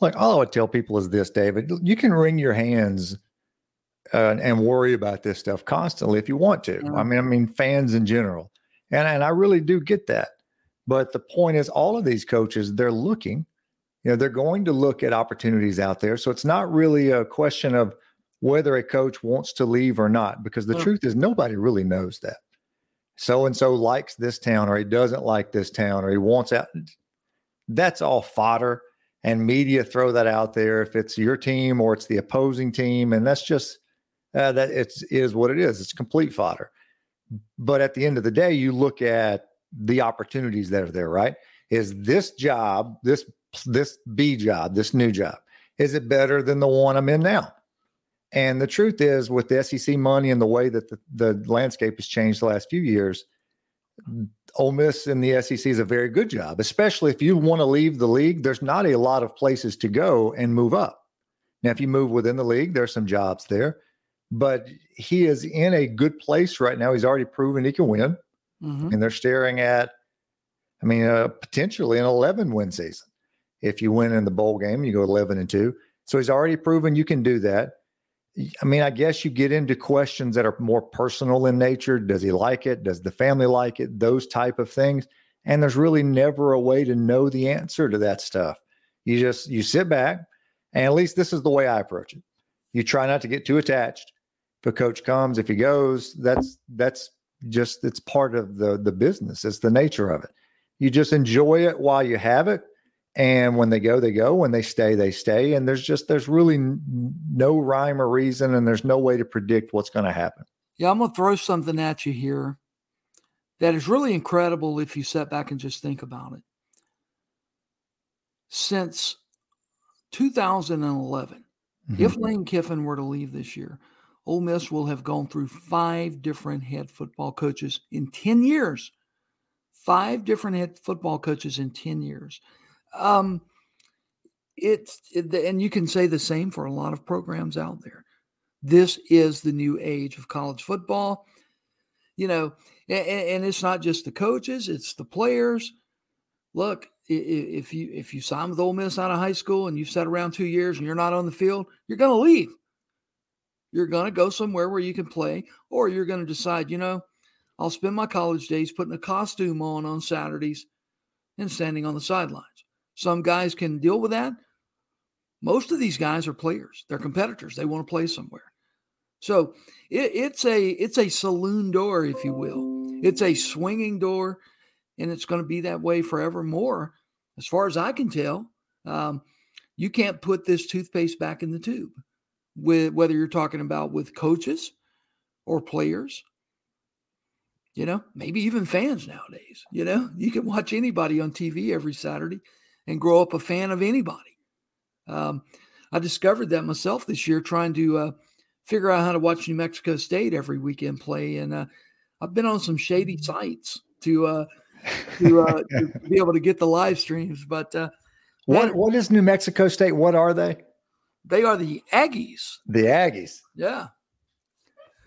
[0.00, 3.16] Like all I would tell people is this, David, you can wring your hands
[4.12, 6.80] uh, and worry about this stuff constantly if you want to.
[6.94, 8.52] I mean, I mean, fans in general,
[8.90, 10.28] and and I really do get that.
[10.86, 13.46] But the point is, all of these coaches, they're looking
[14.06, 16.16] you know they're going to look at opportunities out there.
[16.16, 17.92] So it's not really a question of
[18.38, 22.20] whether a coach wants to leave or not because the truth is nobody really knows
[22.20, 22.36] that.
[23.16, 26.52] So and so likes this town or he doesn't like this town or he wants
[26.52, 26.68] out.
[27.66, 28.80] That's all fodder
[29.24, 33.12] and media throw that out there if it's your team or it's the opposing team
[33.12, 33.76] and that's just
[34.36, 35.80] uh, that it's is what it is.
[35.80, 36.70] It's complete fodder.
[37.58, 41.10] But at the end of the day you look at the opportunities that are there
[41.10, 41.34] right?
[41.70, 43.24] Is this job this
[43.64, 45.36] this B job, this new job?
[45.78, 47.52] Is it better than the one I'm in now?
[48.32, 51.96] And the truth is, with the SEC money and the way that the, the landscape
[51.96, 53.24] has changed the last few years,
[54.56, 57.64] Ole Miss in the SEC is a very good job, especially if you want to
[57.64, 58.42] leave the league.
[58.42, 61.02] There's not a lot of places to go and move up.
[61.62, 63.78] Now, if you move within the league, there's some jobs there,
[64.30, 66.92] but he is in a good place right now.
[66.92, 68.16] He's already proven he can win,
[68.62, 68.92] mm-hmm.
[68.92, 69.90] and they're staring at,
[70.82, 73.08] I mean, uh, potentially an 11 win season
[73.62, 75.74] if you win in the bowl game, you go 11 and 2.
[76.04, 77.72] So he's already proven you can do that.
[78.62, 81.98] I mean, I guess you get into questions that are more personal in nature.
[81.98, 82.82] Does he like it?
[82.82, 83.98] Does the family like it?
[83.98, 85.06] Those type of things.
[85.44, 88.58] And there's really never a way to know the answer to that stuff.
[89.04, 90.20] You just you sit back,
[90.74, 92.22] and at least this is the way I approach it.
[92.72, 94.12] You try not to get too attached.
[94.62, 97.10] If a coach comes, if he goes, that's that's
[97.48, 99.44] just it's part of the the business.
[99.44, 100.30] It's the nature of it.
[100.78, 102.62] You just enjoy it while you have it
[103.16, 106.28] and when they go they go when they stay they stay and there's just there's
[106.28, 106.58] really
[107.32, 110.44] no rhyme or reason and there's no way to predict what's going to happen
[110.76, 112.58] yeah i'm going to throw something at you here
[113.58, 116.42] that is really incredible if you sit back and just think about it
[118.48, 119.16] since
[120.12, 121.44] 2011
[121.90, 122.04] mm-hmm.
[122.04, 123.78] if lane kiffin were to leave this year
[124.26, 128.90] Ole Miss will have gone through five different head football coaches in 10 years.
[129.72, 132.40] Five different head football coaches in 10 years.
[132.96, 133.40] Um,
[134.56, 138.04] it's it, and you can say the same for a lot of programs out there.
[138.62, 141.26] This is the new age of college football.
[142.16, 142.54] You know,
[142.88, 145.72] and, and it's not just the coaches; it's the players.
[146.54, 149.90] Look, if you if you sign with Ole Miss out of high school and you've
[149.90, 152.48] sat around two years and you're not on the field, you're going to leave.
[153.72, 156.78] You're going to go somewhere where you can play, or you're going to decide, you
[156.78, 157.02] know,
[157.58, 160.66] I'll spend my college days putting a costume on on Saturdays
[161.38, 162.46] and standing on the sidelines.
[162.96, 164.32] Some guys can deal with that.
[165.42, 168.52] Most of these guys are players, they're competitors, they want to play somewhere.
[169.20, 169.54] So
[169.90, 172.86] it, it's a it's a saloon door, if you will.
[173.02, 174.38] It's a swinging door,
[174.98, 176.94] and it's going to be that way forevermore,
[177.36, 178.46] as far as I can tell.
[178.86, 179.22] Um,
[179.76, 181.90] you can't put this toothpaste back in the tube,
[182.56, 184.72] with whether you're talking about with coaches
[185.44, 186.24] or players.
[187.74, 189.66] You know, maybe even fans nowadays.
[189.70, 192.40] You know, you can watch anybody on TV every Saturday
[192.86, 194.38] and grow up a fan of anybody.
[195.08, 195.42] Um,
[195.92, 198.10] I discovered that myself this year, trying to uh,
[198.64, 201.66] figure out how to watch New Mexico State every weekend play, and uh,
[202.20, 204.44] I've been on some shady sites to uh,
[205.18, 207.44] to, uh, to, be able to get the live streams.
[207.44, 207.90] But uh,
[208.46, 209.92] what what is New Mexico State?
[209.92, 210.58] What are they?
[211.24, 212.58] They are the Aggies.
[212.66, 213.40] The Aggies.
[213.54, 213.88] Yeah,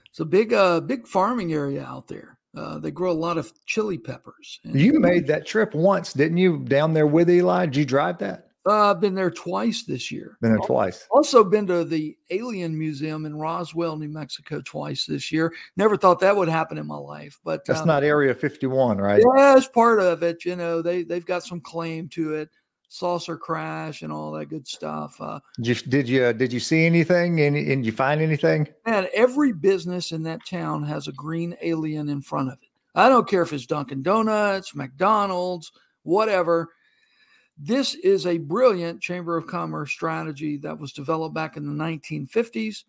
[0.10, 2.39] it's a big uh, big farming area out there.
[2.56, 4.60] Uh, they grow a lot of chili peppers.
[4.64, 6.60] you made that trip once, didn't you?
[6.60, 8.50] Down there with Eli, did you drive that?
[8.68, 10.38] Uh, I've been there twice this year.
[10.42, 11.08] Been there twice.
[11.12, 15.54] Also been to the Alien Museum in Roswell, New Mexico, twice this year.
[15.78, 19.24] Never thought that would happen in my life, but that's um, not Area 51, right?
[19.38, 20.44] Yeah, it's part of it.
[20.44, 22.50] You know, they they've got some claim to it.
[22.90, 25.16] Saucer crash and all that good stuff.
[25.22, 28.68] Uh, Just did you did you see anything and, and you find anything?
[28.86, 32.70] And every business in that town has a green alien in front of it.
[32.96, 35.72] I don't care if it's Dunkin' Donuts, McDonald's,
[36.04, 36.70] whatever
[37.60, 42.86] this is a brilliant Chamber of Commerce strategy that was developed back in the 1950s.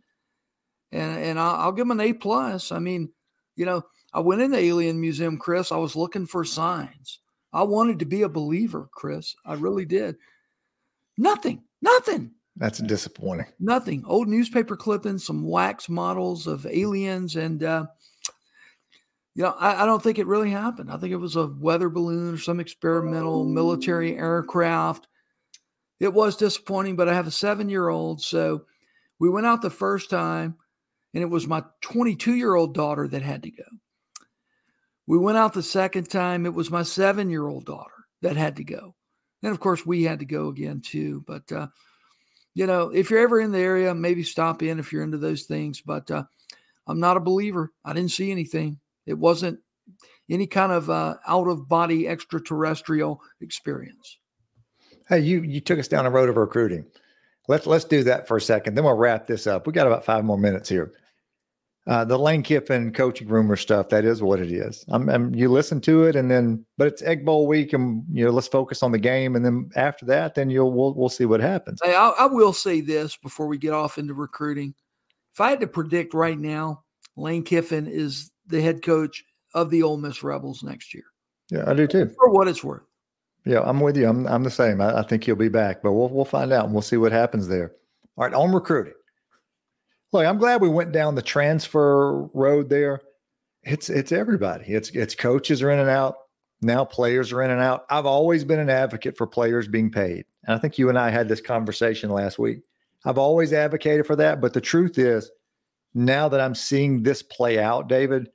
[0.93, 2.71] And, and I'll, I'll give them an A plus.
[2.71, 3.11] I mean,
[3.57, 3.83] you know,
[4.15, 5.73] I went in the Alien Museum, Chris.
[5.73, 7.19] I was looking for signs.
[7.53, 9.35] I wanted to be a believer, Chris.
[9.45, 10.17] I really did.
[11.19, 12.33] Nothing, nothing.
[12.57, 13.47] That's disappointing.
[13.59, 14.05] Nothing.
[14.07, 17.87] Old newspaper clippings, some wax models of aliens, and uh,
[19.35, 20.91] you know, I, I, don't think it really happened.
[20.91, 25.07] I think it was a weather balloon or some experimental military aircraft.
[26.01, 28.21] It was disappointing, but I have a seven year old.
[28.21, 28.67] So
[29.19, 30.57] we went out the first time,
[31.15, 33.65] and it was my 22 year old daughter that had to go.
[35.11, 37.91] We went out the second time, it was my seven year old daughter
[38.23, 38.95] that had to go.
[39.43, 41.25] And of course, we had to go again too.
[41.27, 41.67] But, uh,
[42.55, 45.47] you know, if you're ever in the area, maybe stop in if you're into those
[45.47, 45.81] things.
[45.81, 46.23] But uh,
[46.87, 47.73] I'm not a believer.
[47.85, 48.79] I didn't see anything.
[49.05, 49.59] It wasn't
[50.31, 54.17] any kind of uh, out of body extraterrestrial experience.
[55.09, 56.87] Hey, you you took us down a road of recruiting.
[57.49, 58.77] Let's let's do that for a second.
[58.77, 59.67] Then we'll wrap this up.
[59.67, 60.93] We got about five more minutes here.
[61.87, 63.89] Uh, the Lane Kiffin coaching rumor stuff.
[63.89, 64.85] That is what it is.
[64.89, 68.25] I'm, I'm, you listen to it, and then, but it's Egg Bowl week, and you
[68.25, 71.25] know, let's focus on the game, and then after that, then you'll we'll we'll see
[71.25, 71.81] what happens.
[71.83, 74.75] Hey, I, I will say this before we get off into recruiting.
[75.33, 76.85] If I had to predict right now,
[77.17, 81.05] Lane Kiffin is the head coach of the Ole Miss Rebels next year.
[81.51, 82.11] Yeah, I do too.
[82.17, 82.83] For what it's worth.
[83.47, 84.07] Yeah, I'm with you.
[84.07, 84.81] I'm I'm the same.
[84.83, 87.11] I, I think he'll be back, but we'll we'll find out and we'll see what
[87.11, 87.73] happens there.
[88.17, 88.93] All right, on recruiting.
[90.13, 93.01] Look, I'm glad we went down the transfer road there.
[93.63, 94.65] It's it's everybody.
[94.73, 96.17] It's it's coaches are in and out.
[96.63, 97.85] Now players are in and out.
[97.91, 100.25] I've always been an advocate for players being paid.
[100.47, 102.63] And I think you and I had this conversation last week.
[103.05, 105.31] I've always advocated for that, but the truth is
[105.95, 108.31] now that I'm seeing this play out, David,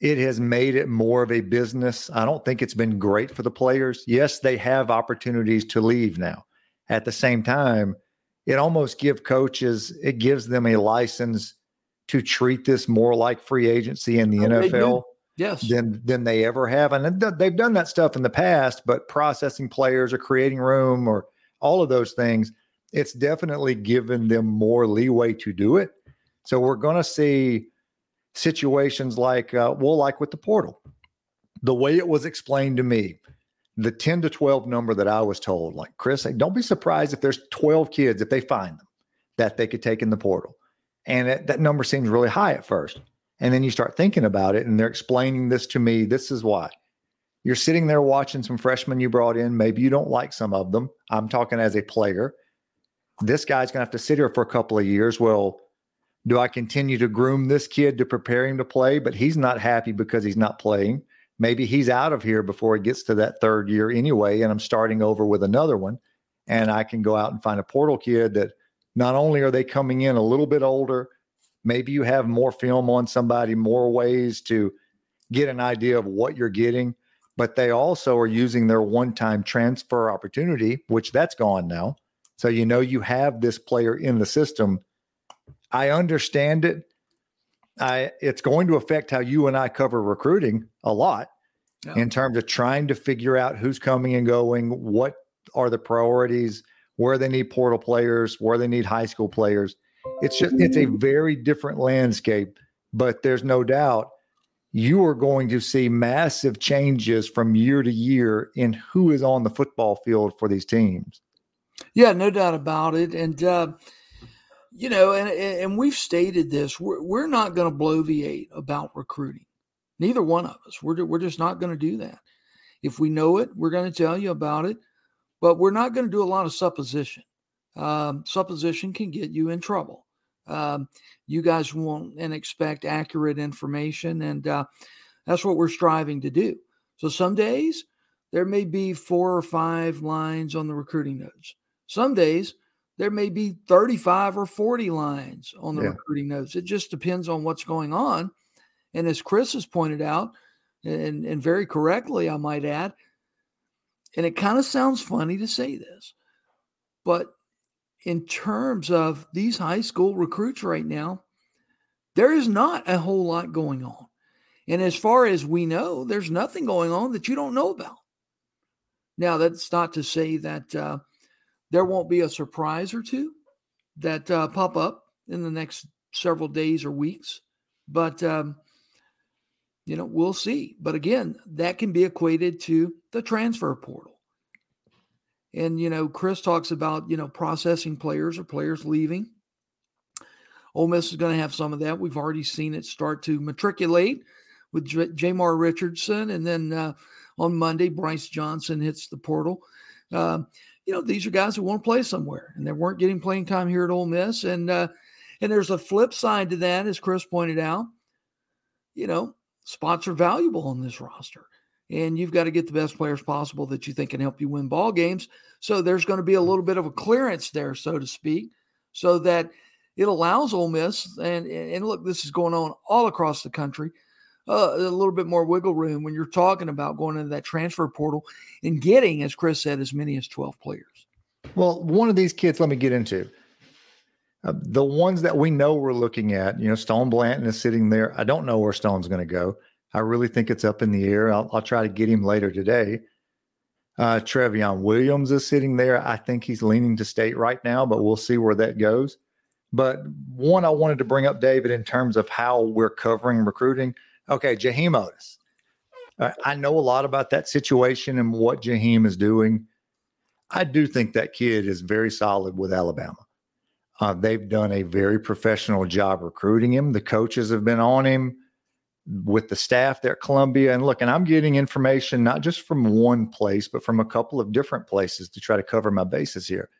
[0.00, 2.10] it has made it more of a business.
[2.12, 4.04] I don't think it's been great for the players.
[4.06, 6.44] Yes, they have opportunities to leave now.
[6.90, 7.96] At the same time,
[8.46, 11.54] it almost give coaches, it gives them a license
[12.08, 15.02] to treat this more like free agency in the oh, NFL
[15.36, 15.62] yes.
[15.68, 16.92] than than they ever have.
[16.92, 21.26] And they've done that stuff in the past, but processing players or creating room or
[21.60, 22.52] all of those things,
[22.92, 25.90] it's definitely given them more leeway to do it.
[26.44, 27.68] So we're going to see
[28.34, 30.82] situations like, uh, well, like with the portal.
[31.62, 33.18] The way it was explained to me,
[33.76, 37.20] the 10 to 12 number that I was told, like Chris, don't be surprised if
[37.20, 38.86] there's 12 kids, if they find them,
[39.38, 40.56] that they could take in the portal.
[41.06, 43.00] And it, that number seems really high at first.
[43.40, 46.04] And then you start thinking about it, and they're explaining this to me.
[46.04, 46.70] This is why.
[47.42, 49.56] You're sitting there watching some freshmen you brought in.
[49.56, 50.88] Maybe you don't like some of them.
[51.10, 52.32] I'm talking as a player.
[53.20, 55.20] This guy's going to have to sit here for a couple of years.
[55.20, 55.60] Well,
[56.26, 58.98] do I continue to groom this kid to prepare him to play?
[58.98, 61.02] But he's not happy because he's not playing.
[61.38, 64.60] Maybe he's out of here before he gets to that third year anyway, and I'm
[64.60, 65.98] starting over with another one.
[66.46, 68.52] And I can go out and find a portal kid that
[68.94, 71.08] not only are they coming in a little bit older,
[71.64, 74.72] maybe you have more film on somebody, more ways to
[75.32, 76.94] get an idea of what you're getting,
[77.36, 81.96] but they also are using their one time transfer opportunity, which that's gone now.
[82.36, 84.80] So you know you have this player in the system
[85.74, 86.84] I understand it.
[87.80, 91.28] I it's going to affect how you and I cover recruiting a lot
[91.84, 91.94] yeah.
[91.96, 95.14] in terms of trying to figure out who's coming and going, what
[95.54, 96.62] are the priorities,
[96.96, 99.76] where they need portal players, where they need high school players.
[100.20, 102.58] It's just it's a very different landscape,
[102.92, 104.10] but there's no doubt
[104.72, 109.44] you are going to see massive changes from year to year in who is on
[109.44, 111.20] the football field for these teams.
[111.94, 113.14] Yeah, no doubt about it.
[113.14, 113.68] And uh,
[114.76, 119.46] you know, and and we've stated this: we're we're not going to bloviate about recruiting.
[119.98, 120.82] Neither one of us.
[120.82, 122.18] We're we're just not going to do that.
[122.82, 124.76] If we know it, we're going to tell you about it,
[125.40, 127.22] but we're not going to do a lot of supposition.
[127.76, 130.06] Um, supposition can get you in trouble.
[130.46, 130.88] Um,
[131.26, 134.64] you guys want and expect accurate information, and uh,
[135.26, 136.56] that's what we're striving to do.
[136.96, 137.84] So some days
[138.32, 141.54] there may be four or five lines on the recruiting notes.
[141.86, 142.54] Some days
[142.98, 145.88] there may be 35 or 40 lines on the yeah.
[145.88, 146.54] recruiting notes.
[146.54, 148.30] It just depends on what's going on.
[148.92, 150.32] And as Chris has pointed out,
[150.84, 152.94] and, and very correctly, I might add,
[154.16, 156.14] and it kind of sounds funny to say this,
[157.04, 157.26] but
[158.04, 161.22] in terms of these high school recruits right now,
[162.14, 164.06] there is not a whole lot going on.
[164.68, 167.96] And as far as we know, there's nothing going on that you don't know about.
[169.18, 170.98] Now, that's not to say that uh,
[171.74, 173.32] there won't be a surprise or two
[173.96, 177.40] that uh, pop up in the next several days or weeks,
[177.88, 178.54] but um,
[179.84, 180.76] you know we'll see.
[180.80, 184.20] But again, that can be equated to the transfer portal.
[185.52, 189.30] And you know, Chris talks about you know processing players or players leaving.
[190.76, 191.98] Ole Miss is going to have some of that.
[191.98, 194.22] We've already seen it start to matriculate
[194.72, 196.92] with J- Jamar Richardson, and then uh,
[197.36, 199.58] on Monday, Bryce Johnson hits the portal.
[200.12, 200.42] Uh,
[200.86, 203.46] you know, these are guys who want to play somewhere and they weren't getting playing
[203.46, 204.44] time here at Ole Miss.
[204.44, 204.88] And uh,
[205.40, 207.86] and there's a flip side to that, as Chris pointed out.
[208.94, 211.46] You know, spots are valuable on this roster.
[211.90, 214.48] And you've got to get the best players possible that you think can help you
[214.48, 215.28] win ball games.
[215.60, 218.50] So there's going to be a little bit of a clearance there, so to speak,
[218.92, 219.50] so that
[219.96, 223.90] it allows Ole Miss and and look, this is going on all across the country
[224.48, 227.88] uh, a little bit more wiggle room when you're talking about going into that transfer
[227.88, 228.24] portal
[228.62, 231.06] and getting, as Chris said, as many as 12 players.
[231.54, 233.30] Well, one of these kids, let me get into
[234.44, 236.60] uh, the ones that we know we're looking at.
[236.60, 238.18] You know, Stone Blanton is sitting there.
[238.18, 239.56] I don't know where Stone's going to go.
[239.94, 241.32] I really think it's up in the air.
[241.32, 243.00] I'll, I'll try to get him later today.
[243.96, 246.04] Uh, Trevion Williams is sitting there.
[246.06, 249.18] I think he's leaning to state right now, but we'll see where that goes.
[249.72, 253.94] But one I wanted to bring up, David, in terms of how we're covering recruiting.
[254.28, 255.38] Okay, Jaheim Oatis.
[256.18, 259.66] Uh, I know a lot about that situation and what Jaheim is doing.
[260.50, 263.16] I do think that kid is very solid with Alabama.
[264.00, 266.92] Uh, they've done a very professional job recruiting him.
[266.92, 268.36] The coaches have been on him
[269.24, 270.74] with the staff there at Columbia.
[270.74, 274.40] And look, and I'm getting information not just from one place, but from a couple
[274.40, 276.70] of different places to try to cover my bases here.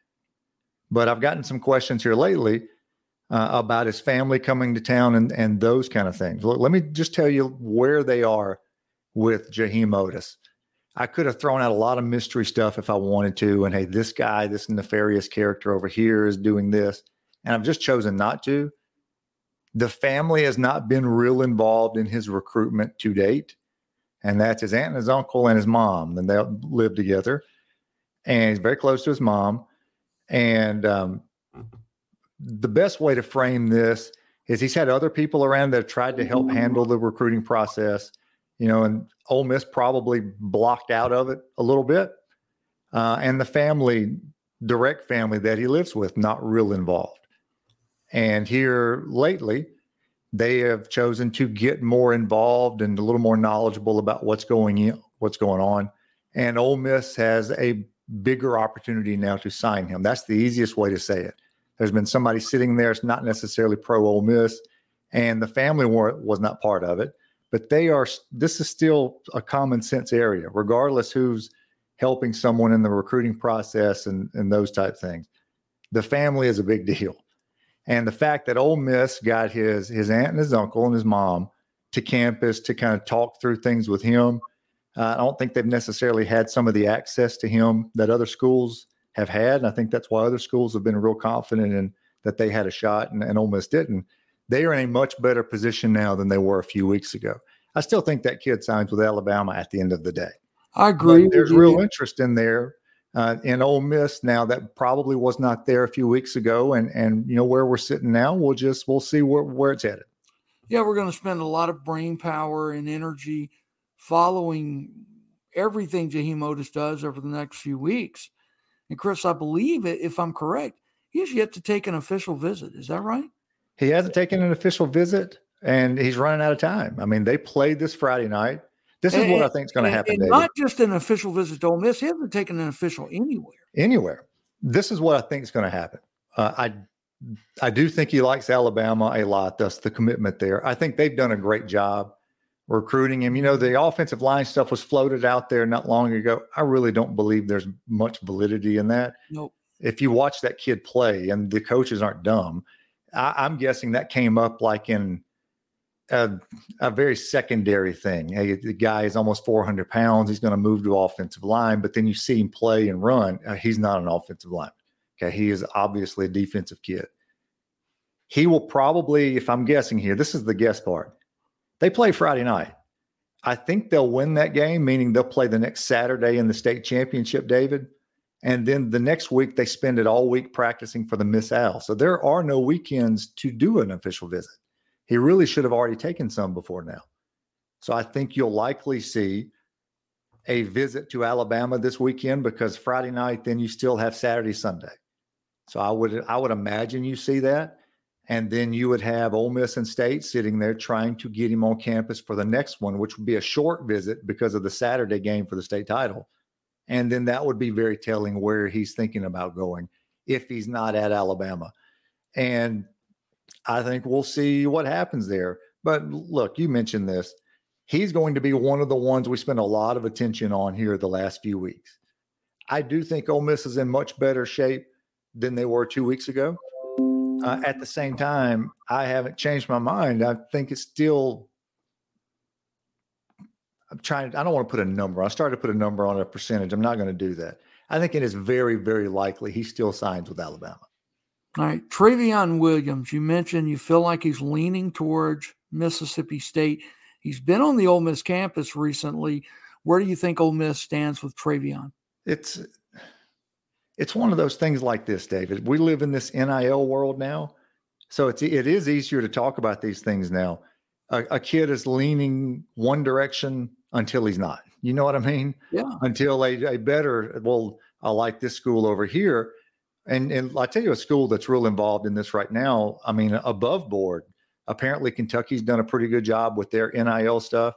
[0.90, 2.62] But I've gotten some questions here lately
[3.35, 6.44] uh, about his family coming to town and, and those kind of things.
[6.44, 8.61] Look, let me just tell you where they are
[9.14, 10.37] with Jaheim Oatis.
[10.94, 13.64] I could have thrown out a lot of mystery stuff if I wanted to.
[13.64, 17.03] And hey, this guy, this nefarious character over here is doing this.
[17.44, 18.70] And I've just chosen not to.
[19.75, 23.57] The family has not been real involved in his recruitment to date.
[24.23, 26.16] And that's his aunt and his uncle and his mom.
[26.18, 27.42] And they live together.
[28.25, 29.64] And he's very close to his mom.
[30.29, 31.23] And um,
[32.40, 34.12] the best way to frame this
[34.47, 38.11] is he's had other people around that have tried to help handle the recruiting process,
[38.59, 42.12] you know, and Ole Miss probably blocked out of it a little bit.
[42.92, 44.16] Uh, and the family,
[44.66, 47.27] direct family that he lives with, not real involved.
[48.12, 49.66] And here lately,
[50.33, 54.79] they have chosen to get more involved and a little more knowledgeable about what's going
[54.79, 55.90] in, what's going on.
[56.35, 57.85] And Ole Miss has a
[58.23, 60.03] bigger opportunity now to sign him.
[60.03, 61.35] That's the easiest way to say it.
[61.79, 62.91] There's been somebody sitting there.
[62.91, 64.61] It's not necessarily pro Ole Miss,
[65.13, 67.13] and the family war was not part of it.
[67.51, 68.07] But they are.
[68.33, 71.51] This is still a common sense area, regardless who's
[71.97, 75.29] helping someone in the recruiting process and and those type things.
[75.93, 77.17] The family is a big deal,
[77.87, 81.05] and the fact that Ole Miss got his his aunt and his uncle and his
[81.05, 81.49] mom
[81.93, 84.41] to campus to kind of talk through things with him.
[84.97, 88.27] Uh, I don't think they've necessarily had some of the access to him that other
[88.27, 89.57] schools have had.
[89.57, 91.93] And I think that's why other schools have been real confident in
[92.23, 94.07] that they had a shot and, and almost didn't.
[94.49, 97.37] They are in a much better position now than they were a few weeks ago.
[97.75, 100.31] I still think that kid signs with Alabama at the end of the day.
[100.75, 101.25] I agree.
[101.25, 102.75] But there's real interest in there
[103.15, 106.91] uh, in Ole Miss now that probably was not there a few weeks ago, and
[106.91, 108.35] and you know where we're sitting now.
[108.35, 110.05] We'll just we'll see where where it's headed.
[110.69, 113.51] Yeah, we're going to spend a lot of brain power and energy
[113.97, 114.91] following
[115.55, 118.31] everything Jaheim Oatis does over the next few weeks.
[118.91, 120.78] And Chris, I believe it, if I'm correct,
[121.11, 122.74] he has yet to take an official visit.
[122.74, 123.24] Is that right?
[123.76, 126.97] He hasn't taken an official visit, and he's running out of time.
[127.01, 128.61] I mean, they played this Friday night.
[129.01, 130.16] This is And- what I think is going to happen.
[130.18, 132.01] not just an official visit to Ole Miss.
[132.01, 133.53] He hasn't taken an official anywhere.
[133.76, 134.26] anywhere.
[134.62, 136.01] This is what I think is going to happen.
[136.37, 136.74] Uh, I
[137.62, 139.57] I do think he likes Alabama a lot.
[139.59, 140.66] Thus the commitment there.
[140.66, 142.12] I think they've done a great job
[142.69, 143.37] recruiting him.
[143.37, 146.43] You know, the offensive line stuff was floated out there not long ago.
[146.57, 149.15] I really don't believe there's much validity in that.
[149.31, 149.55] Nope.
[149.81, 152.65] If you watch that kid play, and the coaches aren't dumb,
[153.12, 155.23] I, I'm guessing that came up like in
[156.11, 156.31] a,
[156.81, 158.33] a very secondary thing.
[158.33, 160.29] Hey, the guy is almost 400 pounds.
[160.29, 163.39] He's going to move to offensive line, but then you see him play and run.
[163.47, 164.71] Uh, he's not an offensive line.
[165.21, 165.35] Okay.
[165.35, 167.07] He is obviously a defensive kid.
[168.29, 171.17] He will probably, if I'm guessing here, this is the guess part.
[171.81, 172.72] They play Friday night.
[173.43, 176.83] I think they'll win that game, meaning they'll play the next Saturday in the state
[176.83, 177.87] championship, David.
[178.43, 181.81] And then the next week, they spend it all week practicing for the Miss Al.
[181.81, 184.51] So there are no weekends to do an official visit.
[185.07, 187.01] He really should have already taken some before now.
[187.81, 189.49] So I think you'll likely see
[190.47, 194.93] a visit to Alabama this weekend because Friday night, then you still have Saturday, Sunday.
[195.68, 197.79] So I would I would imagine you see that.
[198.29, 201.62] And then you would have Ole Miss and State sitting there trying to get him
[201.62, 204.70] on campus for the next one, which would be a short visit because of the
[204.70, 206.27] Saturday game for the state title.
[206.89, 209.89] And then that would be very telling where he's thinking about going
[210.27, 211.70] if he's not at Alabama.
[212.35, 212.87] And
[213.66, 215.59] I think we'll see what happens there.
[215.83, 217.35] But look, you mentioned this.
[217.87, 220.75] He's going to be one of the ones we spend a lot of attention on
[220.75, 221.99] here the last few weeks.
[222.70, 224.87] I do think Ole Miss is in much better shape
[225.35, 226.57] than they were two weeks ago.
[227.45, 230.24] Uh, at the same time, I haven't changed my mind.
[230.24, 231.49] I think it's still.
[233.90, 234.34] I'm trying.
[234.34, 235.22] I don't want to put a number.
[235.22, 236.72] I started to put a number on a percentage.
[236.72, 237.61] I'm not going to do that.
[237.90, 240.80] I think it is very, very likely he still signs with Alabama.
[241.59, 241.88] All right.
[241.90, 246.82] Travion Williams, you mentioned you feel like he's leaning towards Mississippi State.
[247.20, 249.45] He's been on the Ole Miss campus recently.
[249.84, 251.92] Where do you think Ole Miss stands with Travion?
[252.26, 252.61] It's
[253.97, 255.66] it's one of those things like this, David.
[255.66, 257.55] We live in this NIL world now,
[258.09, 260.61] so it's it is easier to talk about these things now.
[261.11, 264.62] A, a kid is leaning one direction until he's not.
[264.82, 265.55] You know what I mean?
[265.70, 265.90] Yeah.
[266.03, 269.53] Until a, a better, well, I like this school over here,
[270.07, 272.99] and and I tell you a school that's real involved in this right now.
[273.05, 274.24] I mean, above board.
[274.66, 277.74] Apparently, Kentucky's done a pretty good job with their NIL stuff,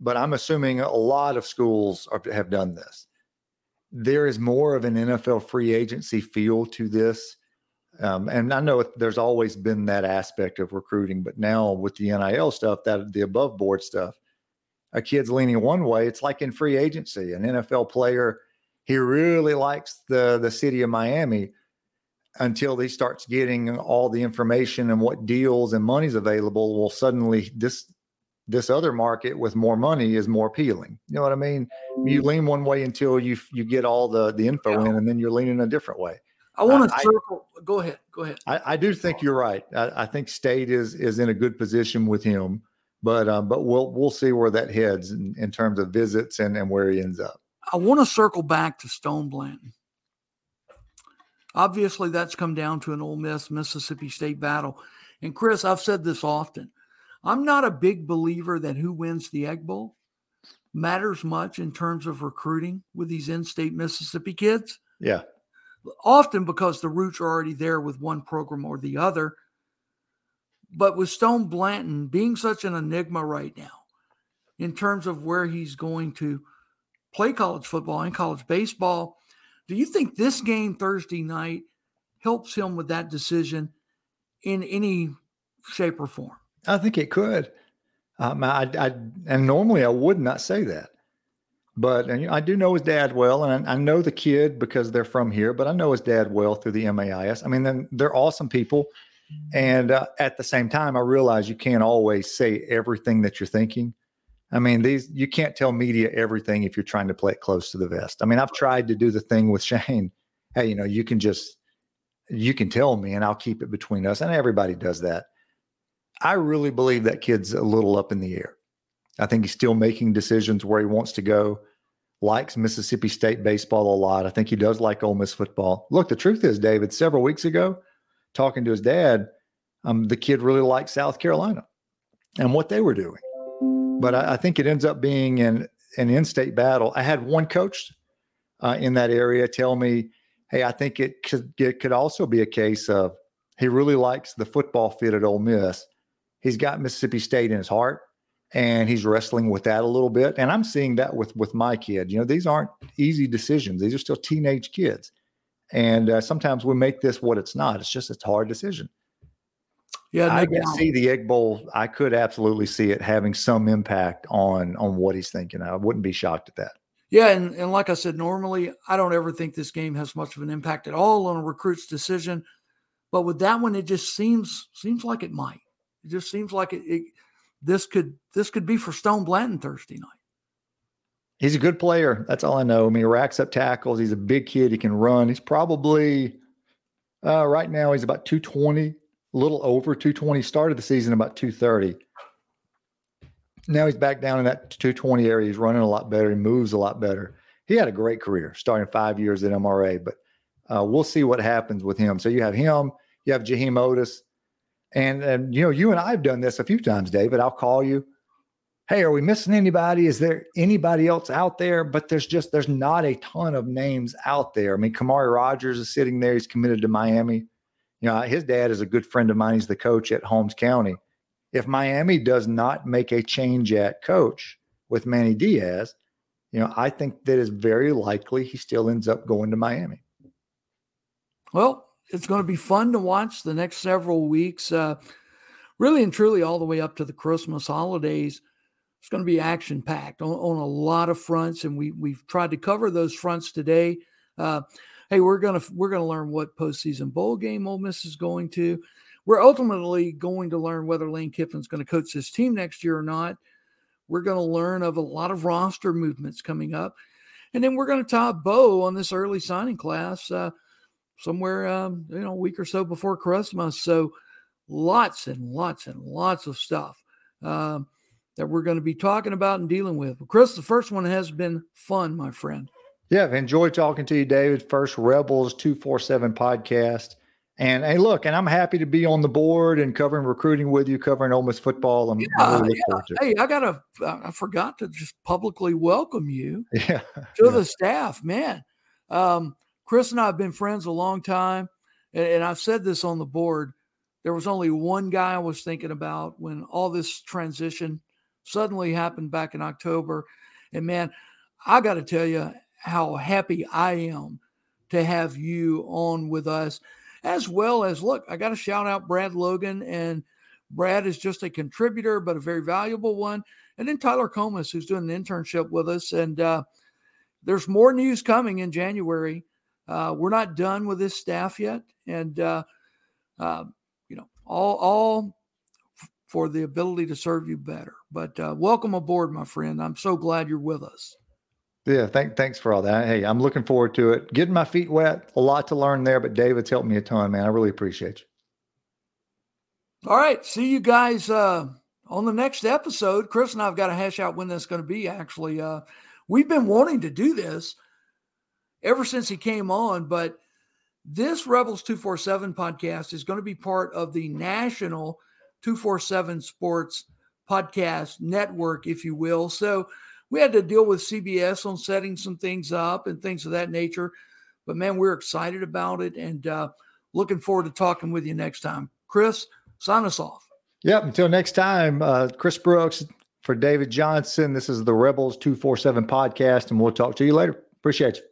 [0.00, 3.06] but I'm assuming a lot of schools are, have done this
[3.98, 7.36] there is more of an NFL free agency feel to this.
[7.98, 12.10] Um, and I know there's always been that aspect of recruiting, but now with the
[12.10, 14.14] NIL stuff, that the above board stuff,
[14.92, 16.06] a kid's leaning one way.
[16.06, 18.40] It's like in free agency, an NFL player,
[18.84, 21.52] he really likes the the city of Miami
[22.38, 26.78] until he starts getting all the information and what deals and money's available.
[26.78, 27.90] Well, suddenly this
[28.48, 30.98] this other market with more money is more appealing.
[31.08, 31.68] You know what I mean?
[32.04, 34.90] You lean one way until you you get all the the info Yeah.
[34.90, 36.20] in, and then you're leaning a different way.
[36.56, 37.46] I want to I- circle.
[37.64, 37.98] Go ahead.
[38.12, 38.38] Go ahead.
[38.46, 39.64] I, I do think you're right.
[39.74, 42.62] I, I think State is is in a good position with him,
[43.02, 46.56] but um, but we'll we'll see where that heads in, in terms of visits and
[46.56, 47.40] and where he ends up.
[47.72, 49.72] I want to circle back to Stone Blanton.
[51.54, 54.78] Obviously, that's come down to an Ole Miss Mississippi State battle.
[55.22, 56.70] And Chris, I've said this often.
[57.26, 59.96] I'm not a big believer that who wins the Egg Bowl
[60.72, 64.78] matters much in terms of recruiting with these in-state Mississippi kids.
[65.00, 65.22] Yeah,
[66.04, 69.34] Often because the roots are already there with one program or the other.
[70.72, 73.70] But with Stone Blanton being such an enigma right now,
[74.58, 76.42] in terms of where he's going to
[77.14, 79.18] play college football and college baseball,
[79.68, 81.62] do you think this game Thursday night
[82.18, 83.72] helps him with that decision
[84.42, 85.10] in any
[85.68, 86.36] shape or form?
[86.66, 87.50] I think it could.
[88.18, 88.92] Um, I, I
[89.26, 90.90] and normally I would not say that,
[91.76, 94.90] but and, I do know his dad well, and I, I know the kid because
[94.90, 95.52] they're from here.
[95.52, 97.44] But I know his dad well through the MAIS.
[97.44, 98.86] I mean, then they're awesome people,
[99.52, 103.46] and uh, at the same time, I realize you can't always say everything that you're
[103.46, 103.92] thinking.
[104.52, 107.70] I mean, these you can't tell media everything if you're trying to play it close
[107.72, 108.22] to the vest.
[108.22, 110.10] I mean, I've tried to do the thing with Shane.
[110.54, 111.58] Hey, you know, you can just
[112.30, 115.26] you can tell me, and I'll keep it between us, and everybody does that.
[116.22, 118.56] I really believe that kid's a little up in the air.
[119.18, 121.60] I think he's still making decisions where he wants to go.
[122.22, 124.26] Likes Mississippi State baseball a lot.
[124.26, 125.86] I think he does like Ole Miss football.
[125.90, 127.78] Look, the truth is, David, several weeks ago,
[128.34, 129.28] talking to his dad,
[129.84, 131.66] um, the kid really liked South Carolina
[132.38, 133.20] and what they were doing.
[134.00, 136.92] But I, I think it ends up being an, an in-state battle.
[136.96, 137.92] I had one coach
[138.60, 140.10] uh, in that area tell me
[140.50, 143.16] hey, I think it could it could also be a case of
[143.58, 145.84] he really likes the football fit at Ole Miss.
[146.46, 148.02] He's got Mississippi State in his heart,
[148.54, 150.36] and he's wrestling with that a little bit.
[150.38, 152.10] And I'm seeing that with with my kid.
[152.10, 153.80] You know, these aren't easy decisions.
[153.80, 155.10] These are still teenage kids,
[155.72, 157.80] and uh, sometimes we make this what it's not.
[157.80, 158.88] It's just it's a hard decision.
[160.12, 161.68] Yeah, no I can see the Egg Bowl.
[161.74, 165.62] I could absolutely see it having some impact on on what he's thinking.
[165.62, 166.72] I wouldn't be shocked at that.
[167.10, 170.36] Yeah, and, and like I said, normally I don't ever think this game has much
[170.36, 172.44] of an impact at all on a recruit's decision.
[173.12, 175.60] But with that one, it just seems seems like it might.
[176.06, 177.02] It just seems like it, it
[177.60, 180.10] this could this could be for Stone Blanton Thursday night.
[181.38, 182.24] He's a good player.
[182.28, 182.86] That's all I know.
[182.86, 183.98] I mean, he racks up tackles.
[183.98, 184.70] He's a big kid.
[184.70, 185.28] He can run.
[185.28, 186.38] He's probably
[187.26, 188.94] uh, right now he's about 220, a
[189.32, 190.40] little over 220.
[190.42, 191.96] Started the season about 230.
[193.66, 195.48] Now he's back down in that 220 area.
[195.48, 196.30] He's running a lot better.
[196.30, 197.34] He moves a lot better.
[197.66, 200.14] He had a great career, starting five years at MRA, but
[200.72, 202.20] uh, we'll see what happens with him.
[202.20, 202.92] So you have him,
[203.24, 204.20] you have Jaheim Oatis,
[204.96, 207.38] and and you know you and I have done this a few times, David.
[207.38, 208.04] I'll call you.
[208.88, 210.06] Hey, are we missing anybody?
[210.06, 211.84] Is there anybody else out there?
[211.84, 214.74] But there's just there's not a ton of names out there.
[214.74, 216.32] I mean, Kamari Rogers is sitting there.
[216.32, 217.44] He's committed to Miami.
[218.00, 219.54] You know, his dad is a good friend of mine.
[219.54, 220.96] He's the coach at Holmes County.
[221.52, 225.94] If Miami does not make a change at coach with Manny Diaz,
[226.52, 230.02] you know, I think that is very likely he still ends up going to Miami.
[231.52, 234.70] Well, it's going to be fun to watch the next several weeks.
[234.70, 234.96] Uh,
[235.78, 238.40] really and truly, all the way up to the Christmas holidays.
[239.00, 242.26] It's going to be action packed on, on, a lot of fronts, and we we've
[242.26, 243.98] tried to cover those fronts today.
[244.36, 244.62] Uh,
[245.10, 248.82] hey, we're gonna we're gonna learn what postseason bowl game Ole Miss is going to.
[249.24, 252.96] We're ultimately going to learn whether Lane Kiffin's going to coach this team next year
[252.96, 253.36] or not.
[254.08, 256.94] We're going to learn of a lot of roster movements coming up,
[257.54, 260.30] and then we're going to tie a bow on this early signing class.
[260.30, 260.50] Uh,
[261.18, 263.80] somewhere, um, you know, a week or so before Christmas.
[263.80, 264.12] So
[264.68, 267.02] lots and lots and lots of stuff
[267.42, 267.86] um,
[268.36, 270.18] that we're going to be talking about and dealing with.
[270.18, 272.70] But Chris, the first one has been fun, my friend.
[273.10, 274.68] Yeah, I've enjoyed talking to you, David.
[274.68, 277.14] First Rebels 247 podcast.
[277.58, 280.88] And hey, look, and I'm happy to be on the board and covering recruiting with
[280.88, 282.10] you, covering Ole Miss football.
[282.10, 282.98] I'm yeah, really yeah.
[283.18, 287.00] Hey, I gotta, I forgot to just publicly welcome you yeah,
[287.36, 288.62] to the staff, man.
[289.08, 289.56] Um,
[289.86, 291.68] Chris and I have been friends a long time.
[292.12, 293.72] And, and I've said this on the board.
[294.24, 298.00] There was only one guy I was thinking about when all this transition
[298.42, 300.24] suddenly happened back in October.
[300.72, 301.12] And man,
[301.64, 304.40] I got to tell you how happy I am
[304.90, 306.80] to have you on with us,
[307.24, 309.82] as well as look, I got to shout out Brad Logan.
[309.84, 310.24] And
[310.72, 313.44] Brad is just a contributor, but a very valuable one.
[313.78, 316.12] And then Tyler Comas, who's doing an internship with us.
[316.12, 316.64] And uh,
[317.44, 319.44] there's more news coming in January
[319.88, 322.64] uh, we're not done with this staff yet, and uh,
[323.38, 323.64] uh,
[324.08, 325.36] you know, all all
[326.26, 327.94] for the ability to serve you better.
[328.10, 329.82] But uh, welcome aboard, my friend.
[329.82, 331.16] I'm so glad you're with us.
[331.86, 333.06] Yeah, thank, thanks for all that.
[333.06, 334.32] Hey, I'm looking forward to it.
[334.32, 337.30] Getting my feet wet, a lot to learn there, but David's helped me a ton,
[337.30, 337.44] man.
[337.44, 340.10] I really appreciate you.
[340.10, 341.66] All right, see you guys uh,
[342.08, 343.30] on the next episode.
[343.30, 345.06] Chris and I've got to hash out when that's going to be.
[345.06, 345.80] Actually, uh,
[346.26, 347.76] we've been wanting to do this
[348.86, 350.06] ever since he came on.
[350.06, 350.38] But
[351.04, 355.18] this Rebels 247 podcast is going to be part of the national
[355.62, 357.04] 247 Sports
[357.50, 359.48] podcast network, if you will.
[359.48, 359.88] So
[360.30, 363.70] we had to deal with CBS on setting some things up and things of that
[363.70, 364.12] nature.
[364.66, 366.68] But man, we're excited about it and uh,
[367.12, 368.90] looking forward to talking with you next time.
[369.06, 369.46] Chris,
[369.78, 370.44] sign us off.
[370.82, 371.04] Yep.
[371.04, 373.04] Until next time, uh, Chris Brooks
[373.42, 374.52] for David Johnson.
[374.52, 377.62] This is the Rebels 247 podcast, and we'll talk to you later.
[377.78, 378.22] Appreciate you.